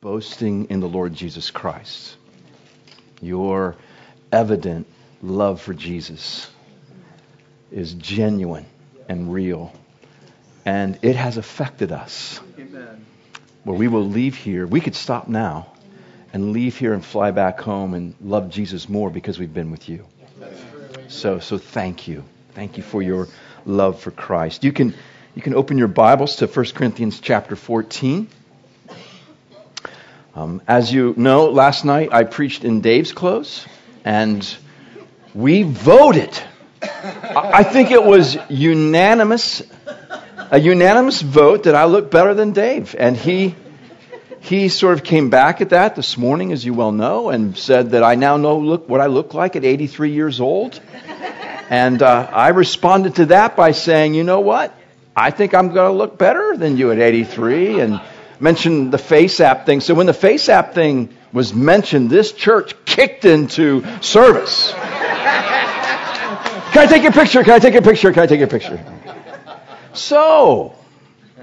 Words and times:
boasting 0.00 0.66
in 0.70 0.80
the 0.80 0.88
Lord 0.88 1.14
Jesus 1.14 1.50
Christ. 1.50 2.16
Your 3.20 3.76
evident 4.30 4.86
love 5.22 5.60
for 5.60 5.74
Jesus 5.74 6.48
is 7.72 7.94
genuine 7.94 8.66
and 9.08 9.32
real, 9.32 9.72
and 10.64 10.98
it 11.02 11.16
has 11.16 11.36
affected 11.36 11.90
us. 11.92 12.40
Amen. 12.58 13.04
Where 13.64 13.76
we 13.76 13.88
will 13.88 14.06
leave 14.06 14.36
here, 14.36 14.66
we 14.66 14.80
could 14.80 14.94
stop 14.94 15.28
now 15.28 15.72
and 16.32 16.52
leave 16.52 16.76
here 16.76 16.94
and 16.94 17.04
fly 17.04 17.30
back 17.30 17.60
home 17.60 17.94
and 17.94 18.14
love 18.20 18.50
Jesus 18.50 18.88
more 18.88 19.10
because 19.10 19.38
we've 19.38 19.52
been 19.52 19.70
with 19.70 19.88
you. 19.88 20.04
So, 21.08 21.40
so 21.40 21.58
thank 21.58 22.06
you. 22.06 22.24
Thank 22.54 22.76
you 22.76 22.82
for 22.82 23.02
your 23.02 23.28
love 23.64 24.00
for 24.00 24.10
Christ. 24.10 24.62
You 24.62 24.72
can, 24.72 24.94
you 25.34 25.42
can 25.42 25.54
open 25.54 25.78
your 25.78 25.88
Bibles 25.88 26.36
to 26.36 26.46
1 26.46 26.66
Corinthians 26.66 27.20
chapter 27.20 27.56
14. 27.56 28.28
Um, 30.38 30.62
as 30.68 30.92
you 30.92 31.14
know, 31.16 31.46
last 31.46 31.84
night 31.84 32.12
I 32.12 32.22
preached 32.22 32.62
in 32.62 32.80
Dave's 32.80 33.10
clothes, 33.10 33.66
and 34.04 34.46
we 35.34 35.64
voted. 35.64 36.30
I 36.80 37.64
think 37.64 37.90
it 37.90 38.04
was 38.04 38.38
unanimous, 38.48 39.64
a 40.52 40.60
unanimous 40.60 41.22
vote 41.22 41.64
that 41.64 41.74
I 41.74 41.86
look 41.86 42.12
better 42.12 42.34
than 42.34 42.52
Dave, 42.52 42.94
and 42.96 43.16
he 43.16 43.56
he 44.38 44.68
sort 44.68 44.94
of 44.94 45.02
came 45.02 45.28
back 45.28 45.60
at 45.60 45.70
that 45.70 45.96
this 45.96 46.16
morning, 46.16 46.52
as 46.52 46.64
you 46.64 46.72
well 46.72 46.92
know, 46.92 47.30
and 47.30 47.58
said 47.58 47.90
that 47.90 48.04
I 48.04 48.14
now 48.14 48.36
know 48.36 48.58
look 48.58 48.88
what 48.88 49.00
I 49.00 49.06
look 49.06 49.34
like 49.34 49.56
at 49.56 49.64
83 49.64 50.12
years 50.12 50.38
old. 50.40 50.80
And 51.68 52.00
uh, 52.00 52.30
I 52.32 52.50
responded 52.50 53.16
to 53.16 53.26
that 53.26 53.56
by 53.56 53.72
saying, 53.72 54.14
you 54.14 54.22
know 54.22 54.38
what? 54.38 54.72
I 55.16 55.32
think 55.32 55.52
I'm 55.52 55.72
going 55.72 55.90
to 55.90 55.98
look 55.98 56.16
better 56.16 56.56
than 56.56 56.76
you 56.76 56.92
at 56.92 57.00
83, 57.00 57.80
and 57.80 58.00
mentioned 58.40 58.92
the 58.92 58.98
FaceApp 58.98 59.66
thing. 59.66 59.80
So 59.80 59.94
when 59.94 60.06
the 60.06 60.12
FaceApp 60.12 60.72
thing 60.74 61.16
was 61.32 61.52
mentioned, 61.54 62.10
this 62.10 62.32
church 62.32 62.74
kicked 62.84 63.24
into 63.24 63.84
service. 64.00 64.72
Can 66.72 66.86
I 66.86 66.86
take 66.86 67.02
your 67.02 67.12
picture? 67.12 67.42
Can 67.42 67.54
I 67.54 67.58
take 67.58 67.72
your 67.72 67.82
picture? 67.82 68.12
Can 68.12 68.22
I 68.22 68.26
take 68.26 68.38
your 68.38 68.48
picture? 68.48 68.82
So, 69.94 70.74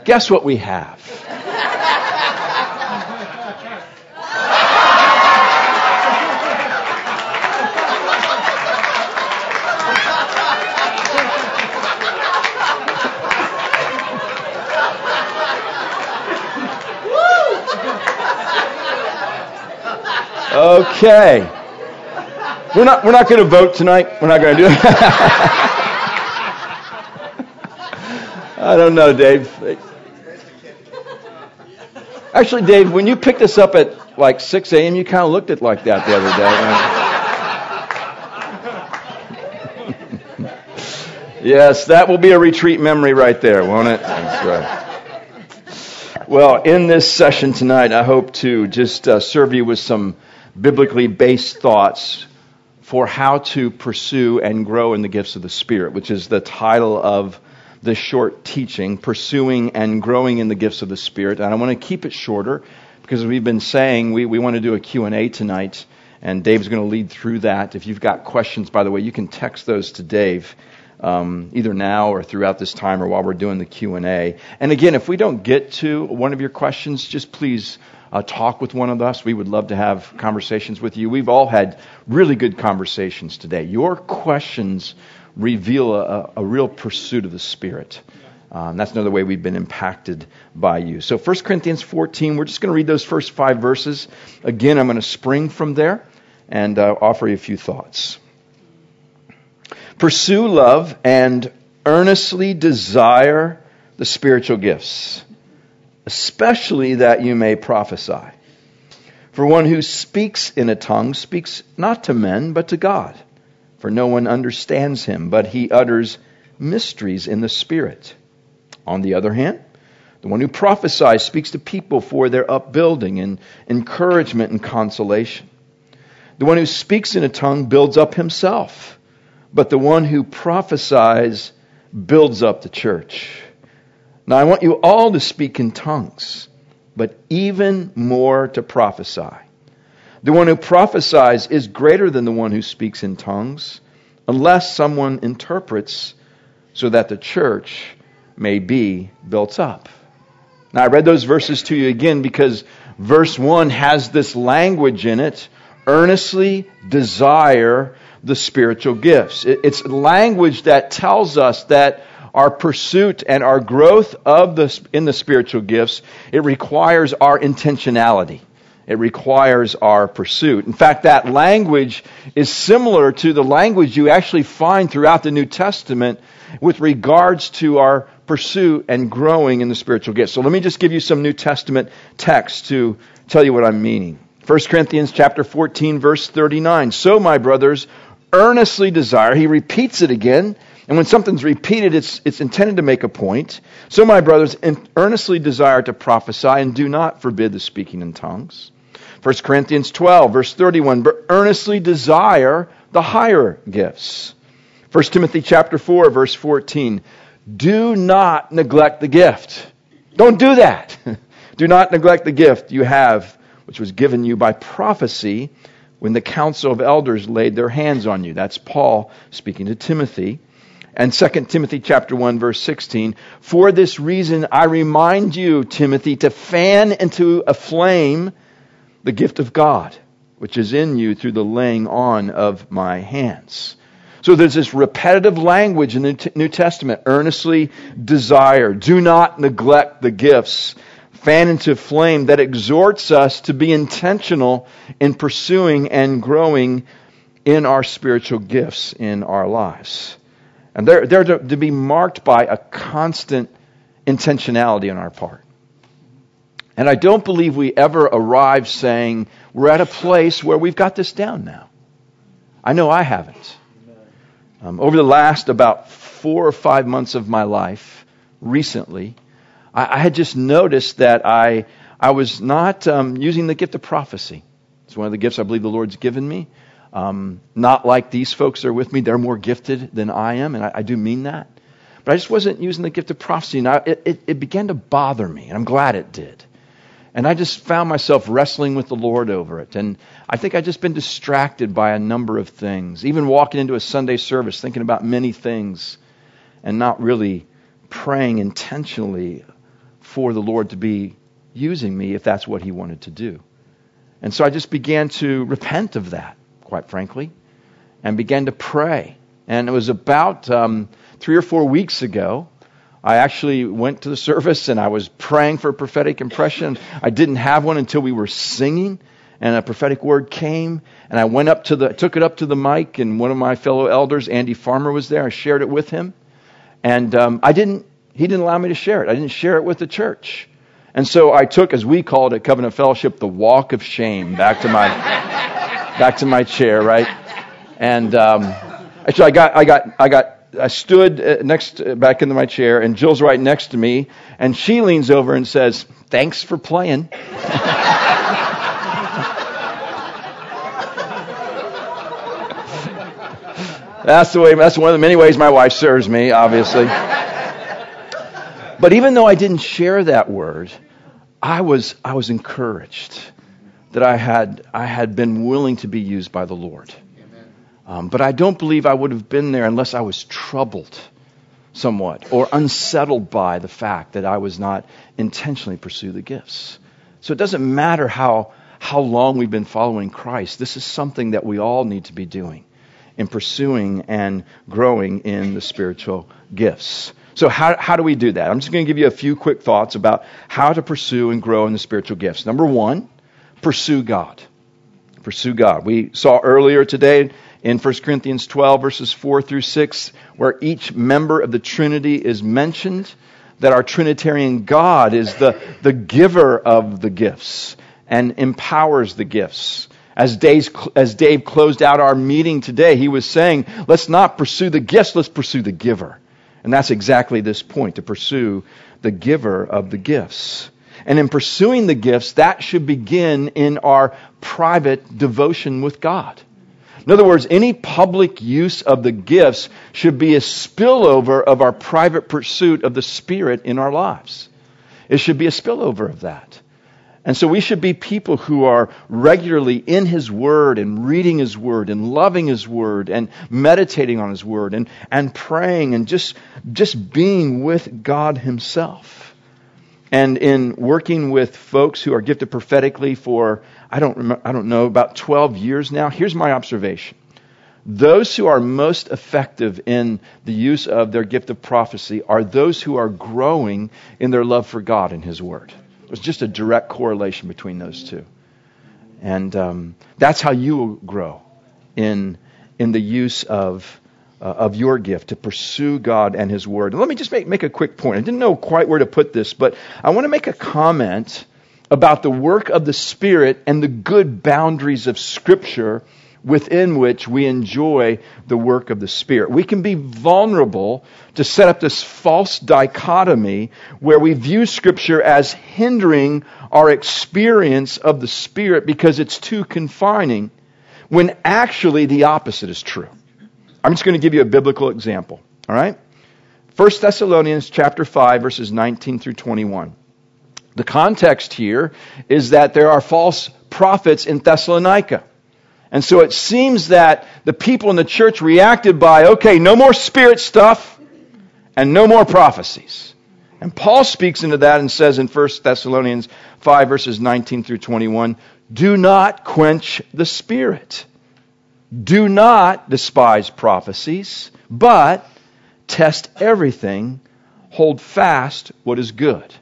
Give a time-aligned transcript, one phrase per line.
[0.05, 1.01] guess what we have?
[20.55, 21.41] Okay.
[22.73, 24.21] We're not, we're not going to vote tonight.
[24.21, 24.79] We're not going to do it.
[28.57, 29.51] I don't know, Dave.
[32.33, 35.49] Actually, Dave, when you picked us up at like 6 a.m., you kind of looked
[35.49, 36.29] at like that the other
[40.39, 41.49] day.
[41.49, 43.99] yes, that will be a retreat memory right there, won't it?
[43.99, 44.85] That's right.
[46.29, 50.15] Well, in this session tonight, I hope to just uh, serve you with some
[50.59, 52.25] biblically based thoughts
[52.81, 56.39] for how to pursue and grow in the gifts of the Spirit, which is the
[56.39, 57.39] title of
[57.81, 61.39] this short teaching, Pursuing and Growing in the Gifts of the Spirit.
[61.39, 62.63] And I want to keep it shorter
[63.01, 65.85] because we've been saying we, we want to do a Q&A tonight,
[66.21, 67.75] and Dave's going to lead through that.
[67.75, 70.55] If you've got questions, by the way, you can text those to Dave.
[70.97, 74.95] Um, either now or throughout this time or while we're doing the q&a and again
[74.95, 77.77] if we don't get to one of your questions just please
[78.15, 79.25] uh, talk with one of us.
[79.25, 81.09] We would love to have conversations with you.
[81.09, 81.77] We've all had
[82.07, 83.63] really good conversations today.
[83.63, 84.95] Your questions
[85.35, 88.01] reveal a, a real pursuit of the Spirit.
[88.53, 91.01] Um, that's another way we've been impacted by you.
[91.01, 94.07] So 1 Corinthians 14, we're just going to read those first five verses.
[94.45, 96.07] Again, I'm going to spring from there
[96.47, 98.17] and uh, offer you a few thoughts.
[99.97, 101.51] Pursue love and
[101.85, 103.61] earnestly desire
[103.97, 105.25] the spiritual gifts
[106.05, 108.21] especially that you may prophesy.
[109.31, 113.15] For one who speaks in a tongue speaks not to men, but to God.
[113.79, 116.17] For no one understands him, but he utters
[116.57, 118.15] mysteries in the Spirit.
[118.87, 119.59] On the other hand,
[120.21, 125.49] the one who prophesies speaks to people for their upbuilding and encouragement and consolation.
[126.37, 128.97] The one who speaks in a tongue builds up himself,
[129.53, 131.51] but the one who prophesies
[131.93, 133.41] builds up the church.
[134.27, 136.47] Now I want you all to speak in tongues,
[136.95, 139.29] but even more to prophesy.
[140.23, 143.81] The one who prophesies is greater than the one who speaks in tongues,
[144.27, 146.15] unless someone interprets
[146.73, 147.95] so that the church
[148.35, 149.87] may be built up.
[150.73, 152.63] Now I read those verses to you again because
[152.97, 155.47] verse 1 has this language in it
[155.87, 159.45] earnestly desire the spiritual gifts.
[159.45, 162.03] It's language that tells us that
[162.35, 166.01] our pursuit and our growth of the, in the spiritual gifts,
[166.31, 168.41] it requires our intentionality.
[168.85, 170.67] It requires our pursuit.
[170.67, 172.03] In fact, that language
[172.35, 176.19] is similar to the language you actually find throughout the New Testament
[176.61, 180.33] with regards to our pursuit and growing in the spiritual gifts.
[180.33, 182.97] So let me just give you some New Testament text to
[183.27, 184.19] tell you what I'm meaning.
[184.45, 186.91] 1 Corinthians chapter 14 verse 39.
[186.91, 187.87] So my brothers
[188.31, 190.55] earnestly desire, he repeats it again,
[190.87, 193.59] and when something's repeated, it's, it's intended to make a point.
[193.89, 194.55] So, my brothers,
[194.95, 198.71] earnestly desire to prophesy and do not forbid the speaking in tongues.
[199.23, 204.35] 1 Corinthians 12, verse 31, but earnestly desire the higher gifts.
[204.91, 207.01] 1 Timothy chapter 4, verse 14,
[207.57, 209.65] do not neglect the gift.
[210.15, 210.97] Don't do that.
[211.57, 213.35] do not neglect the gift you have,
[213.65, 215.49] which was given you by prophecy
[215.97, 218.33] when the council of elders laid their hands on you.
[218.35, 220.39] That's Paul speaking to Timothy
[220.95, 226.29] and 2 Timothy chapter 1 verse 16, for this reason I remind you, Timothy, to
[226.29, 228.31] fan into a flame
[229.03, 229.95] the gift of God,
[230.37, 233.77] which is in you through the laying on of my hands.
[234.21, 237.69] So there's this repetitive language in the New Testament earnestly
[238.03, 240.73] desire, do not neglect the gifts,
[241.11, 244.67] fan into flame, that exhorts us to be intentional
[244.99, 246.87] in pursuing and growing
[247.45, 250.17] in our spiritual gifts in our lives.
[250.75, 253.49] And they're, they're to, to be marked by a constant
[254.05, 255.43] intentionality on our part.
[256.77, 260.95] And I don't believe we ever arrive saying, we're at a place where we've got
[260.95, 261.69] this down now.
[262.61, 263.57] I know I haven't.
[264.61, 268.05] Um, over the last about four or five months of my life,
[268.41, 269.15] recently,
[269.73, 271.65] I, I had just noticed that I,
[271.99, 274.43] I was not um, using the gift of prophecy.
[274.85, 276.47] It's one of the gifts I believe the Lord's given me.
[276.95, 279.01] Um, not like these folks are with me.
[279.01, 281.49] They're more gifted than I am, and I, I do mean that.
[282.05, 284.69] But I just wasn't using the gift of prophecy, and I, it, it, it began
[284.69, 286.45] to bother me, and I'm glad it did.
[287.13, 289.75] And I just found myself wrestling with the Lord over it.
[289.75, 289.97] And
[290.29, 293.05] I think I've just been distracted by a number of things.
[293.05, 295.97] Even walking into a Sunday service, thinking about many things,
[296.63, 297.45] and not really
[297.89, 299.45] praying intentionally
[299.99, 301.15] for the Lord to be
[301.53, 303.41] using me if that's what He wanted to do.
[304.21, 307.31] And so I just began to repent of that, quite frankly,
[308.03, 309.17] and began to pray.
[309.47, 310.89] And it was about um,
[311.19, 312.49] three or four weeks ago
[313.05, 316.79] I actually went to the service and I was praying for a prophetic impression.
[317.03, 318.99] I didn't have one until we were singing
[319.39, 320.81] and a prophetic word came
[321.11, 323.37] and I went up to the took it up to the mic and one of
[323.37, 325.23] my fellow elders, Andy Farmer, was there.
[325.23, 326.15] I shared it with him,
[326.83, 327.85] and um, I didn't.
[328.13, 329.09] He didn't allow me to share it.
[329.09, 330.47] I didn't share it with the church,
[330.93, 334.61] and so I took, as we called it, Covenant Fellowship, the walk of shame back
[334.61, 334.87] to my
[335.97, 337.07] back to my chair, right?
[337.77, 342.21] And um, actually, I got I got I got I stood uh, next uh, back
[342.21, 344.07] into my chair, and Jill's right next to me,
[344.39, 347.09] and she leans over and says, "Thanks for playing."
[354.03, 354.53] that's the way.
[354.55, 356.85] That's one of the many ways my wife serves me, obviously.
[358.79, 360.71] but even though I didn't share that word,
[361.41, 363.31] I was I was encouraged
[363.95, 366.93] that I had I had been willing to be used by the Lord.
[367.87, 370.99] Um, but I don't believe I would have been there unless I was troubled
[371.71, 374.85] somewhat or unsettled by the fact that I was not
[375.17, 376.77] intentionally pursue the gifts.
[377.21, 380.59] So it doesn't matter how, how long we've been following Christ.
[380.59, 382.65] This is something that we all need to be doing
[383.17, 387.13] in pursuing and growing in the spiritual gifts.
[387.33, 388.51] So how, how do we do that?
[388.51, 391.41] I'm just going to give you a few quick thoughts about how to pursue and
[391.41, 392.45] grow in the spiritual gifts.
[392.45, 393.09] Number one,
[393.65, 394.43] pursue God.
[395.23, 395.87] Pursue God.
[395.87, 397.31] We saw earlier today
[397.63, 402.43] in 1 Corinthians 12, verses 4 through 6, where each member of the Trinity is
[402.43, 403.11] mentioned,
[403.61, 407.75] that our Trinitarian God is the, the giver of the gifts
[408.05, 409.87] and empowers the gifts.
[410.15, 414.69] As, Dave, as Dave closed out our meeting today, he was saying, let's not pursue
[414.69, 416.19] the gifts, let's pursue the giver.
[416.63, 418.63] And that's exactly this point, to pursue
[419.01, 420.69] the giver of the gifts.
[421.05, 426.41] And in pursuing the gifts, that should begin in our private devotion with God.
[427.05, 431.71] In other words, any public use of the gifts should be a spillover of our
[431.71, 434.49] private pursuit of the Spirit in our lives.
[435.07, 436.59] It should be a spillover of that.
[437.23, 441.57] And so we should be people who are regularly in His Word and reading His
[441.57, 446.35] Word and loving His Word and meditating on His Word and, and praying and just,
[446.71, 449.24] just being with God Himself.
[450.11, 454.67] And in working with folks who are gifted prophetically for I don't, remember, I don't
[454.67, 456.09] know, about 12 years now.
[456.09, 457.17] Here's my observation.
[457.85, 462.81] Those who are most effective in the use of their gift of prophecy are those
[462.81, 465.71] who are growing in their love for God and His Word.
[466.07, 468.25] There's just a direct correlation between those two.
[469.21, 471.41] And um, that's how you will grow
[471.95, 472.37] in,
[472.79, 474.01] in the use of,
[474.45, 476.93] uh, of your gift to pursue God and His Word.
[476.93, 478.19] And let me just make, make a quick point.
[478.19, 481.45] I didn't know quite where to put this, but I want to make a comment
[481.89, 486.03] about the work of the Spirit and the good boundaries of Scripture
[486.43, 489.49] within which we enjoy the work of the Spirit.
[489.49, 495.53] We can be vulnerable to set up this false dichotomy where we view Scripture as
[495.53, 500.51] hindering our experience of the Spirit because it's too confining,
[501.09, 503.09] when actually the opposite is true.
[503.85, 505.39] I'm just going to give you a biblical example.
[505.69, 505.95] All right?
[506.75, 509.95] 1 Thessalonians chapter 5 verses 19 through 21.
[510.73, 511.91] The context here
[512.27, 515.23] is that there are false prophets in Thessalonica.
[515.91, 519.93] And so it seems that the people in the church reacted by, okay, no more
[519.93, 520.99] spirit stuff
[521.75, 523.13] and no more prophecies.
[523.61, 526.27] And Paul speaks into that and says in 1 Thessalonians
[526.61, 528.37] 5, verses 19 through 21,
[528.73, 531.05] do not quench the spirit.
[532.03, 535.29] Do not despise prophecies, but
[535.87, 537.21] test everything,
[537.69, 539.53] hold fast what is good.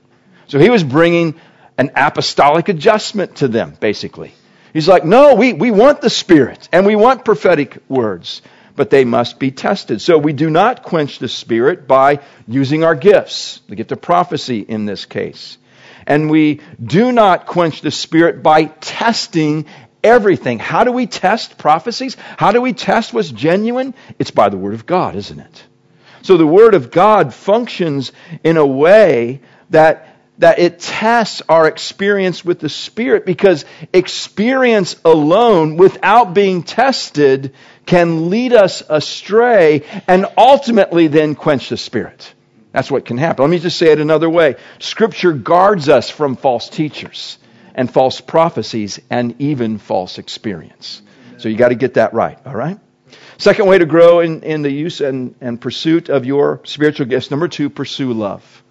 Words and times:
So 0.47 0.59
he 0.59 0.69
was 0.69 0.83
bringing 0.83 1.35
an 1.77 1.91
apostolic 1.95 2.69
adjustment 2.69 3.37
to 3.37 3.47
them, 3.47 3.75
basically. 3.79 4.33
He's 4.73 4.87
like, 4.87 5.05
no, 5.05 5.35
we, 5.35 5.53
we 5.53 5.69
want 5.71 6.01
the 6.01 6.09
Spirit 6.09 6.67
and 6.71 6.85
we 6.85 6.95
want 6.95 7.25
prophetic 7.25 7.77
words, 7.87 8.41
but 8.75 8.89
they 8.89 9.05
must 9.05 9.37
be 9.37 9.51
tested. 9.51 10.01
So 10.01 10.17
we 10.17 10.33
do 10.33 10.49
not 10.49 10.83
quench 10.83 11.19
the 11.19 11.27
Spirit 11.27 11.87
by 11.87 12.21
using 12.47 12.83
our 12.83 12.95
gifts, 12.95 13.61
the 13.67 13.75
gift 13.75 13.91
of 13.91 14.01
prophecy 14.01 14.59
in 14.59 14.85
this 14.85 15.05
case. 15.05 15.57
And 16.07 16.29
we 16.29 16.59
do 16.83 17.11
not 17.11 17.45
quench 17.45 17.81
the 17.81 17.91
Spirit 17.91 18.43
by 18.43 18.65
testing 18.65 19.65
everything. 20.03 20.59
How 20.59 20.83
do 20.83 20.91
we 20.91 21.07
test 21.07 21.57
prophecies? 21.57 22.17
How 22.37 22.51
do 22.51 22.61
we 22.61 22.73
test 22.73 23.13
what's 23.13 23.31
genuine? 23.31 23.93
It's 24.19 24.31
by 24.31 24.49
the 24.49 24.57
Word 24.57 24.73
of 24.73 24.85
God, 24.85 25.15
isn't 25.15 25.39
it? 25.39 25.63
So 26.21 26.37
the 26.37 26.47
Word 26.47 26.73
of 26.73 26.91
God 26.91 27.33
functions 27.33 28.11
in 28.43 28.57
a 28.57 28.65
way 28.65 29.41
that 29.69 30.09
that 30.39 30.57
it 30.57 30.79
tests 30.79 31.43
our 31.47 31.67
experience 31.67 32.43
with 32.43 32.59
the 32.59 32.69
Spirit 32.69 33.25
because 33.25 33.65
experience 33.93 34.95
alone, 35.05 35.77
without 35.77 36.33
being 36.33 36.63
tested, 36.63 37.53
can 37.85 38.31
lead 38.31 38.51
us 38.51 38.81
astray 38.89 39.83
and 40.07 40.25
ultimately 40.35 41.07
then 41.07 41.35
quench 41.35 41.69
the 41.69 41.77
Spirit. 41.77 42.33
That's 42.71 42.89
what 42.89 43.05
can 43.05 43.19
happen. 43.19 43.43
Let 43.43 43.51
me 43.51 43.59
just 43.59 43.77
say 43.77 43.91
it 43.91 43.99
another 43.99 44.29
way. 44.29 44.55
Scripture 44.79 45.33
guards 45.33 45.87
us 45.87 46.09
from 46.09 46.35
false 46.35 46.67
teachers 46.67 47.37
and 47.75 47.91
false 47.91 48.21
prophecies 48.21 48.99
and 49.09 49.35
even 49.39 49.77
false 49.77 50.17
experience. 50.17 51.01
So 51.37 51.49
you 51.49 51.57
got 51.57 51.69
to 51.69 51.75
get 51.75 51.95
that 51.95 52.13
right, 52.13 52.37
all 52.45 52.55
right? 52.55 52.79
Second 53.37 53.67
way 53.67 53.77
to 53.77 53.85
grow 53.85 54.19
in, 54.19 54.43
in 54.43 54.61
the 54.61 54.71
use 54.71 55.01
and, 55.01 55.35
and 55.41 55.59
pursuit 55.59 56.09
of 56.09 56.25
your 56.25 56.61
spiritual 56.63 57.07
gifts. 57.07 57.31
Number 57.31 57.47
two, 57.47 57.69
pursue 57.69 58.13
love. 58.13 58.63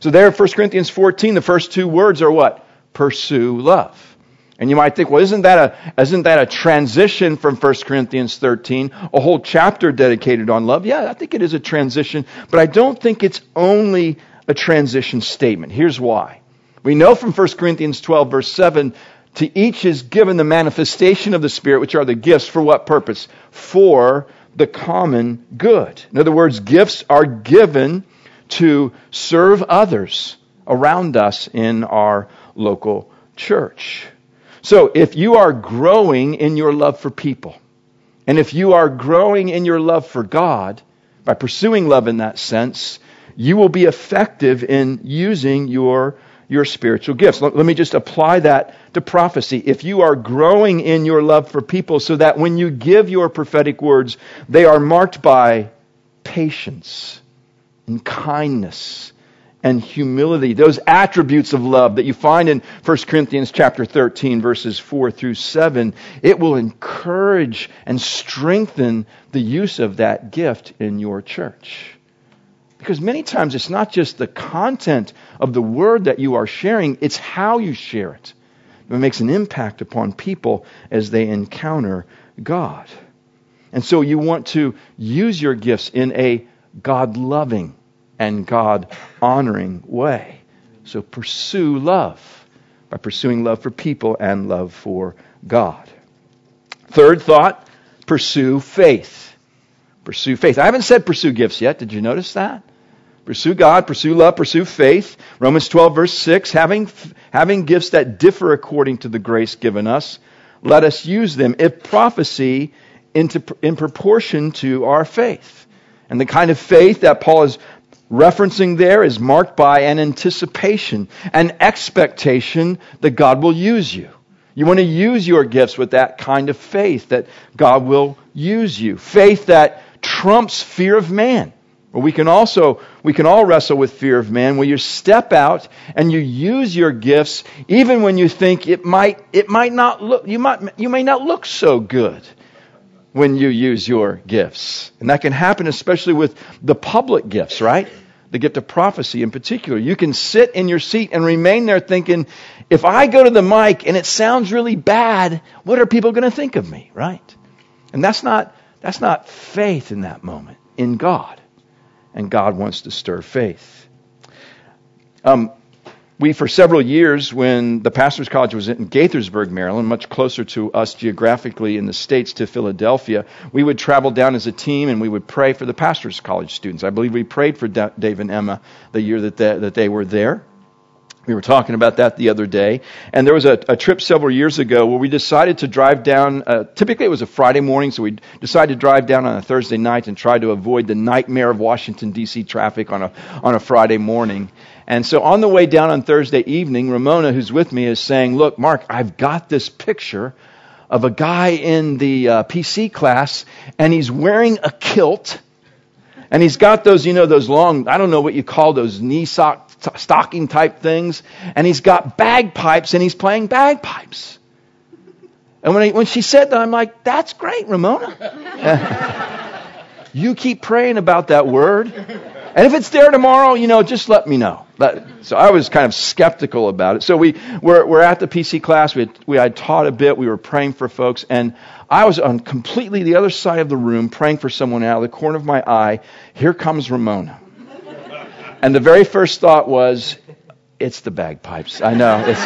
So 0.00 0.10
there, 0.10 0.26
in 0.26 0.32
1 0.32 0.48
Corinthians 0.50 0.90
14, 0.90 1.34
the 1.34 1.40
first 1.40 1.72
two 1.72 1.88
words 1.88 2.20
are 2.20 2.30
what? 2.30 2.66
Pursue 2.92 3.58
love. 3.58 4.16
And 4.58 4.70
you 4.70 4.76
might 4.76 4.94
think, 4.94 5.10
well, 5.10 5.22
isn't 5.22 5.42
that 5.42 5.92
a, 5.96 6.00
isn't 6.00 6.22
that 6.24 6.38
a 6.38 6.46
transition 6.46 7.36
from 7.36 7.56
1 7.56 7.74
Corinthians 7.86 8.38
13, 8.38 8.92
a 9.12 9.20
whole 9.20 9.40
chapter 9.40 9.90
dedicated 9.90 10.50
on 10.50 10.66
love? 10.66 10.86
Yeah, 10.86 11.10
I 11.10 11.14
think 11.14 11.34
it 11.34 11.42
is 11.42 11.54
a 11.54 11.60
transition, 11.60 12.26
but 12.50 12.60
I 12.60 12.66
don't 12.66 13.00
think 13.00 13.24
it's 13.24 13.40
only 13.56 14.18
a 14.46 14.54
transition 14.54 15.20
statement. 15.22 15.72
Here's 15.72 15.98
why. 15.98 16.40
We 16.84 16.94
know 16.94 17.14
from 17.14 17.32
1 17.32 17.48
Corinthians 17.56 18.02
12, 18.02 18.30
verse 18.30 18.52
7, 18.52 18.94
to 19.36 19.58
each 19.58 19.86
is 19.86 20.02
given 20.02 20.36
the 20.36 20.44
manifestation 20.44 21.32
of 21.32 21.40
the 21.40 21.48
Spirit, 21.48 21.80
which 21.80 21.94
are 21.94 22.04
the 22.04 22.14
gifts, 22.14 22.46
for 22.46 22.62
what 22.62 22.84
purpose? 22.84 23.26
For 23.50 24.26
the 24.54 24.66
common 24.66 25.46
good. 25.56 26.00
In 26.12 26.18
other 26.18 26.30
words, 26.30 26.60
gifts 26.60 27.02
are 27.08 27.24
given 27.24 28.04
to 28.50 28.92
serve 29.10 29.62
others 29.62 30.36
around 30.66 31.16
us 31.16 31.48
in 31.52 31.84
our 31.84 32.28
local 32.54 33.10
church. 33.34 34.06
So 34.60 34.92
if 34.94 35.16
you 35.16 35.36
are 35.36 35.54
growing 35.54 36.34
in 36.34 36.58
your 36.58 36.72
love 36.74 37.00
for 37.00 37.10
people, 37.10 37.56
and 38.26 38.38
if 38.38 38.52
you 38.52 38.74
are 38.74 38.90
growing 38.90 39.48
in 39.48 39.64
your 39.64 39.80
love 39.80 40.06
for 40.06 40.22
God, 40.22 40.82
by 41.24 41.32
pursuing 41.32 41.88
love 41.88 42.08
in 42.08 42.18
that 42.18 42.38
sense, 42.38 42.98
you 43.36 43.56
will 43.56 43.70
be 43.70 43.84
effective 43.84 44.62
in 44.62 45.00
using 45.02 45.68
your 45.68 46.16
your 46.48 46.64
spiritual 46.64 47.14
gifts. 47.14 47.40
Let, 47.40 47.54
me 47.54 47.74
just 47.74 47.94
apply 47.94 48.40
that 48.40 48.74
to 48.94 49.00
prophecy. 49.00 49.58
If 49.58 49.84
you 49.84 50.02
are 50.02 50.16
growing 50.16 50.80
in 50.80 51.04
your 51.04 51.22
love 51.22 51.50
for 51.50 51.62
people 51.62 52.00
so 52.00 52.16
that 52.16 52.38
when 52.38 52.58
you 52.58 52.70
give 52.70 53.08
your 53.08 53.28
prophetic 53.28 53.80
words, 53.82 54.16
they 54.48 54.64
are 54.64 54.80
marked 54.80 55.22
by 55.22 55.70
patience 56.22 57.20
and 57.86 58.04
kindness 58.04 59.12
and 59.62 59.80
humility, 59.80 60.52
those 60.52 60.78
attributes 60.86 61.54
of 61.54 61.62
love 61.62 61.96
that 61.96 62.04
you 62.04 62.12
find 62.12 62.50
in 62.50 62.62
1 62.84 62.96
Corinthians 63.06 63.50
chapter 63.50 63.86
13 63.86 64.42
verses 64.42 64.78
4 64.78 65.10
through 65.10 65.34
7, 65.34 65.94
it 66.22 66.38
will 66.38 66.56
encourage 66.56 67.70
and 67.86 67.98
strengthen 67.98 69.06
the 69.32 69.40
use 69.40 69.78
of 69.78 69.96
that 69.96 70.30
gift 70.30 70.74
in 70.78 70.98
your 70.98 71.22
church. 71.22 71.96
Because 72.84 73.00
many 73.00 73.22
times 73.22 73.54
it's 73.54 73.70
not 73.70 73.90
just 73.90 74.18
the 74.18 74.26
content 74.26 75.14
of 75.40 75.54
the 75.54 75.62
word 75.62 76.04
that 76.04 76.18
you 76.18 76.34
are 76.34 76.46
sharing, 76.46 76.98
it's 77.00 77.16
how 77.16 77.56
you 77.56 77.72
share 77.72 78.12
it. 78.12 78.34
It 78.90 78.98
makes 78.98 79.20
an 79.20 79.30
impact 79.30 79.80
upon 79.80 80.12
people 80.12 80.66
as 80.90 81.10
they 81.10 81.26
encounter 81.28 82.04
God. 82.42 82.86
And 83.72 83.82
so 83.82 84.02
you 84.02 84.18
want 84.18 84.48
to 84.48 84.74
use 84.98 85.40
your 85.40 85.54
gifts 85.54 85.88
in 85.94 86.12
a 86.12 86.46
God 86.82 87.16
loving 87.16 87.74
and 88.18 88.46
God 88.46 88.94
honoring 89.22 89.82
way. 89.86 90.40
So 90.84 91.00
pursue 91.00 91.78
love 91.78 92.20
by 92.90 92.98
pursuing 92.98 93.44
love 93.44 93.62
for 93.62 93.70
people 93.70 94.18
and 94.20 94.46
love 94.46 94.74
for 94.74 95.14
God. 95.46 95.88
Third 96.88 97.22
thought, 97.22 97.66
pursue 98.04 98.60
faith. 98.60 99.34
Pursue 100.04 100.36
faith. 100.36 100.58
I 100.58 100.66
haven't 100.66 100.82
said 100.82 101.06
pursue 101.06 101.32
gifts 101.32 101.62
yet. 101.62 101.78
Did 101.78 101.90
you 101.94 102.02
notice 102.02 102.34
that? 102.34 102.62
Pursue 103.24 103.54
God, 103.54 103.86
pursue 103.86 104.14
love, 104.14 104.36
pursue 104.36 104.64
faith. 104.64 105.16
Romans 105.38 105.68
12, 105.68 105.94
verse 105.94 106.12
6 106.12 106.52
having, 106.52 106.90
having 107.32 107.64
gifts 107.64 107.90
that 107.90 108.18
differ 108.18 108.52
according 108.52 108.98
to 108.98 109.08
the 109.08 109.18
grace 109.18 109.54
given 109.54 109.86
us, 109.86 110.18
let 110.62 110.84
us 110.84 111.06
use 111.06 111.34
them, 111.34 111.56
if 111.58 111.82
prophecy, 111.82 112.74
into, 113.14 113.42
in 113.62 113.76
proportion 113.76 114.52
to 114.52 114.84
our 114.84 115.04
faith. 115.04 115.66
And 116.10 116.20
the 116.20 116.26
kind 116.26 116.50
of 116.50 116.58
faith 116.58 117.00
that 117.00 117.20
Paul 117.20 117.44
is 117.44 117.58
referencing 118.10 118.76
there 118.76 119.02
is 119.02 119.18
marked 119.18 119.56
by 119.56 119.80
an 119.80 119.98
anticipation, 119.98 121.08
an 121.32 121.56
expectation 121.60 122.78
that 123.00 123.12
God 123.12 123.42
will 123.42 123.54
use 123.54 123.94
you. 123.94 124.10
You 124.54 124.66
want 124.66 124.78
to 124.78 124.84
use 124.84 125.26
your 125.26 125.44
gifts 125.44 125.76
with 125.76 125.92
that 125.92 126.18
kind 126.18 126.48
of 126.48 126.56
faith 126.56 127.08
that 127.08 127.26
God 127.56 127.84
will 127.84 128.16
use 128.34 128.80
you. 128.80 128.98
Faith 128.98 129.46
that 129.46 129.82
trumps 130.00 130.62
fear 130.62 130.96
of 130.96 131.10
man. 131.10 131.52
Or 131.94 132.02
we 132.02 132.10
can 132.10 132.26
also, 132.26 132.80
we 133.04 133.12
can 133.12 133.24
all 133.24 133.44
wrestle 133.44 133.78
with 133.78 133.92
fear 133.92 134.18
of 134.18 134.28
man 134.28 134.56
where 134.56 134.66
you 134.66 134.78
step 134.78 135.32
out 135.32 135.68
and 135.94 136.10
you 136.10 136.18
use 136.18 136.74
your 136.74 136.90
gifts 136.90 137.44
even 137.68 138.02
when 138.02 138.18
you 138.18 138.28
think 138.28 138.66
it 138.66 138.84
might, 138.84 139.24
it 139.32 139.48
might 139.48 139.72
not 139.72 140.02
look, 140.02 140.26
you 140.26 140.40
might, 140.40 140.76
you 140.76 140.88
may 140.88 141.04
not 141.04 141.22
look 141.22 141.46
so 141.46 141.78
good 141.78 142.26
when 143.12 143.36
you 143.36 143.46
use 143.46 143.86
your 143.86 144.20
gifts. 144.26 144.90
And 144.98 145.08
that 145.10 145.20
can 145.20 145.32
happen 145.32 145.68
especially 145.68 146.14
with 146.14 146.36
the 146.60 146.74
public 146.74 147.28
gifts, 147.28 147.60
right? 147.60 147.88
The 148.32 148.40
gift 148.40 148.56
of 148.56 148.66
prophecy 148.66 149.22
in 149.22 149.30
particular. 149.30 149.78
You 149.78 149.94
can 149.94 150.14
sit 150.14 150.56
in 150.56 150.66
your 150.66 150.80
seat 150.80 151.10
and 151.12 151.24
remain 151.24 151.64
there 151.64 151.78
thinking, 151.78 152.26
if 152.70 152.84
I 152.84 153.06
go 153.06 153.22
to 153.22 153.30
the 153.30 153.40
mic 153.40 153.86
and 153.86 153.96
it 153.96 154.04
sounds 154.04 154.52
really 154.52 154.74
bad, 154.74 155.42
what 155.62 155.78
are 155.78 155.86
people 155.86 156.10
going 156.10 156.28
to 156.28 156.32
think 156.32 156.56
of 156.56 156.68
me, 156.68 156.90
right? 156.92 157.36
And 157.92 158.02
that's 158.02 158.24
not, 158.24 158.52
that's 158.80 159.00
not 159.00 159.28
faith 159.28 159.92
in 159.92 160.00
that 160.00 160.24
moment 160.24 160.58
in 160.76 160.96
God 160.96 161.40
and 162.14 162.30
God 162.30 162.56
wants 162.56 162.82
to 162.82 162.90
stir 162.90 163.22
faith. 163.22 163.86
Um, 165.24 165.50
we, 166.18 166.32
for 166.32 166.46
several 166.46 166.80
years, 166.80 167.34
when 167.34 167.82
the 167.82 167.90
Pastor's 167.90 168.28
College 168.28 168.54
was 168.54 168.68
in 168.68 168.88
Gaithersburg, 168.88 169.50
Maryland, 169.50 169.88
much 169.88 170.08
closer 170.08 170.44
to 170.44 170.72
us 170.72 170.94
geographically 170.94 171.76
in 171.76 171.86
the 171.86 171.92
States 171.92 172.34
to 172.34 172.46
Philadelphia, 172.46 173.24
we 173.52 173.64
would 173.64 173.78
travel 173.78 174.12
down 174.12 174.36
as 174.36 174.46
a 174.46 174.52
team 174.52 174.88
and 174.88 175.00
we 175.00 175.08
would 175.08 175.26
pray 175.26 175.54
for 175.54 175.66
the 175.66 175.74
Pastor's 175.74 176.20
College 176.20 176.54
students. 176.54 176.84
I 176.84 176.90
believe 176.90 177.12
we 177.12 177.24
prayed 177.24 177.58
for 177.58 177.66
Dave 177.66 178.20
and 178.20 178.30
Emma 178.30 178.60
the 178.92 179.00
year 179.00 179.22
that 179.22 179.36
they, 179.36 179.58
that 179.58 179.74
they 179.74 179.88
were 179.88 180.04
there. 180.04 180.44
We 181.26 181.34
were 181.34 181.40
talking 181.40 181.74
about 181.74 181.96
that 181.96 182.16
the 182.16 182.28
other 182.28 182.46
day. 182.46 182.82
And 183.12 183.26
there 183.26 183.32
was 183.32 183.46
a, 183.46 183.58
a 183.68 183.76
trip 183.76 184.02
several 184.02 184.30
years 184.30 184.58
ago 184.58 184.86
where 184.86 184.98
we 184.98 185.08
decided 185.08 185.58
to 185.58 185.68
drive 185.68 186.02
down, 186.02 186.42
uh, 186.46 186.64
typically 186.74 187.06
it 187.06 187.10
was 187.10 187.22
a 187.22 187.26
Friday 187.26 187.60
morning, 187.60 187.92
so 187.92 188.02
we 188.02 188.18
decided 188.40 188.74
to 188.74 188.78
drive 188.78 189.06
down 189.06 189.24
on 189.24 189.36
a 189.36 189.42
Thursday 189.42 189.78
night 189.78 190.06
and 190.06 190.16
try 190.16 190.38
to 190.38 190.50
avoid 190.50 190.86
the 190.86 190.94
nightmare 190.94 191.50
of 191.50 191.58
Washington, 191.58 192.12
D.C. 192.12 192.44
traffic 192.44 192.92
on 192.92 193.02
a, 193.02 193.12
on 193.42 193.54
a 193.54 193.60
Friday 193.60 193.96
morning. 193.96 194.50
And 194.86 195.06
so 195.06 195.22
on 195.22 195.40
the 195.40 195.48
way 195.48 195.64
down 195.64 195.90
on 195.90 196.02
Thursday 196.02 196.40
evening, 196.40 196.90
Ramona, 196.90 197.32
who's 197.32 197.50
with 197.50 197.72
me, 197.72 197.86
is 197.86 198.00
saying, 198.00 198.36
Look, 198.36 198.58
Mark, 198.58 198.84
I've 198.90 199.16
got 199.16 199.48
this 199.48 199.70
picture 199.70 200.34
of 200.90 201.04
a 201.04 201.10
guy 201.10 201.48
in 201.48 201.96
the 201.96 202.28
uh, 202.28 202.42
PC 202.44 202.92
class, 202.92 203.46
and 203.78 203.92
he's 203.92 204.10
wearing 204.10 204.58
a 204.62 204.70
kilt. 204.70 205.40
And 206.30 206.42
he's 206.42 206.56
got 206.56 206.84
those, 206.84 207.06
you 207.06 207.12
know, 207.12 207.26
those 207.26 207.48
long, 207.48 207.88
I 207.88 207.96
don't 207.96 208.10
know 208.10 208.20
what 208.20 208.34
you 208.34 208.42
call 208.42 208.72
those 208.72 209.00
knee 209.00 209.24
sock 209.24 209.70
stocking 209.96 210.48
type 210.48 210.80
things, 210.80 211.22
and 211.54 211.66
he's 211.66 211.80
got 211.80 212.16
bagpipes 212.16 212.94
and 212.94 213.02
he's 213.02 213.14
playing 213.14 213.46
bagpipes. 213.46 214.38
And 215.62 215.74
when, 215.74 215.84
he, 215.84 215.92
when 215.92 216.06
she 216.06 216.20
said 216.20 216.50
that, 216.50 216.60
I'm 216.60 216.70
like, 216.70 217.04
that's 217.04 217.32
great, 217.32 217.66
Ramona. 217.68 218.14
you 220.12 220.34
keep 220.34 220.60
praying 220.60 220.98
about 220.98 221.28
that 221.28 221.46
word. 221.46 221.92
And 222.56 222.66
if 222.66 222.74
it's 222.74 222.90
there 222.90 223.10
tomorrow, 223.10 223.54
you 223.54 223.66
know, 223.66 223.82
just 223.82 224.10
let 224.10 224.26
me 224.26 224.36
know. 224.36 224.66
So 225.22 225.36
I 225.36 225.50
was 225.50 225.70
kind 225.70 225.86
of 225.86 225.94
skeptical 225.94 226.68
about 226.68 226.96
it. 226.96 227.02
So 227.02 227.16
we 227.16 227.34
were, 227.62 227.86
we're 227.86 228.02
at 228.02 228.20
the 228.20 228.28
PC 228.28 228.62
class. 228.62 228.94
We 228.94 229.06
had, 229.06 229.18
we 229.26 229.36
had 229.38 229.56
taught 229.56 229.86
a 229.86 229.92
bit. 229.92 230.18
We 230.18 230.28
were 230.28 230.36
praying 230.36 230.74
for 230.74 230.88
folks. 230.88 231.24
And 231.30 231.54
I 231.88 232.04
was 232.04 232.18
on 232.18 232.40
completely 232.40 233.02
the 233.02 233.16
other 233.16 233.30
side 233.30 233.60
of 233.60 233.68
the 233.68 233.76
room 233.76 234.08
praying 234.10 234.38
for 234.38 234.50
someone 234.50 234.82
out 234.82 234.96
of 234.98 235.02
the 235.02 235.08
corner 235.08 235.36
of 235.36 235.44
my 235.44 235.62
eye. 235.66 236.00
Here 236.34 236.52
comes 236.52 236.90
Ramona. 236.90 237.40
And 238.64 238.74
the 238.74 238.80
very 238.80 239.04
first 239.04 239.40
thought 239.40 239.68
was, 239.68 240.16
it's 240.80 241.02
the 241.02 241.10
bagpipes. 241.10 241.82
I 241.82 241.92
know. 241.92 242.24
It's, 242.26 242.40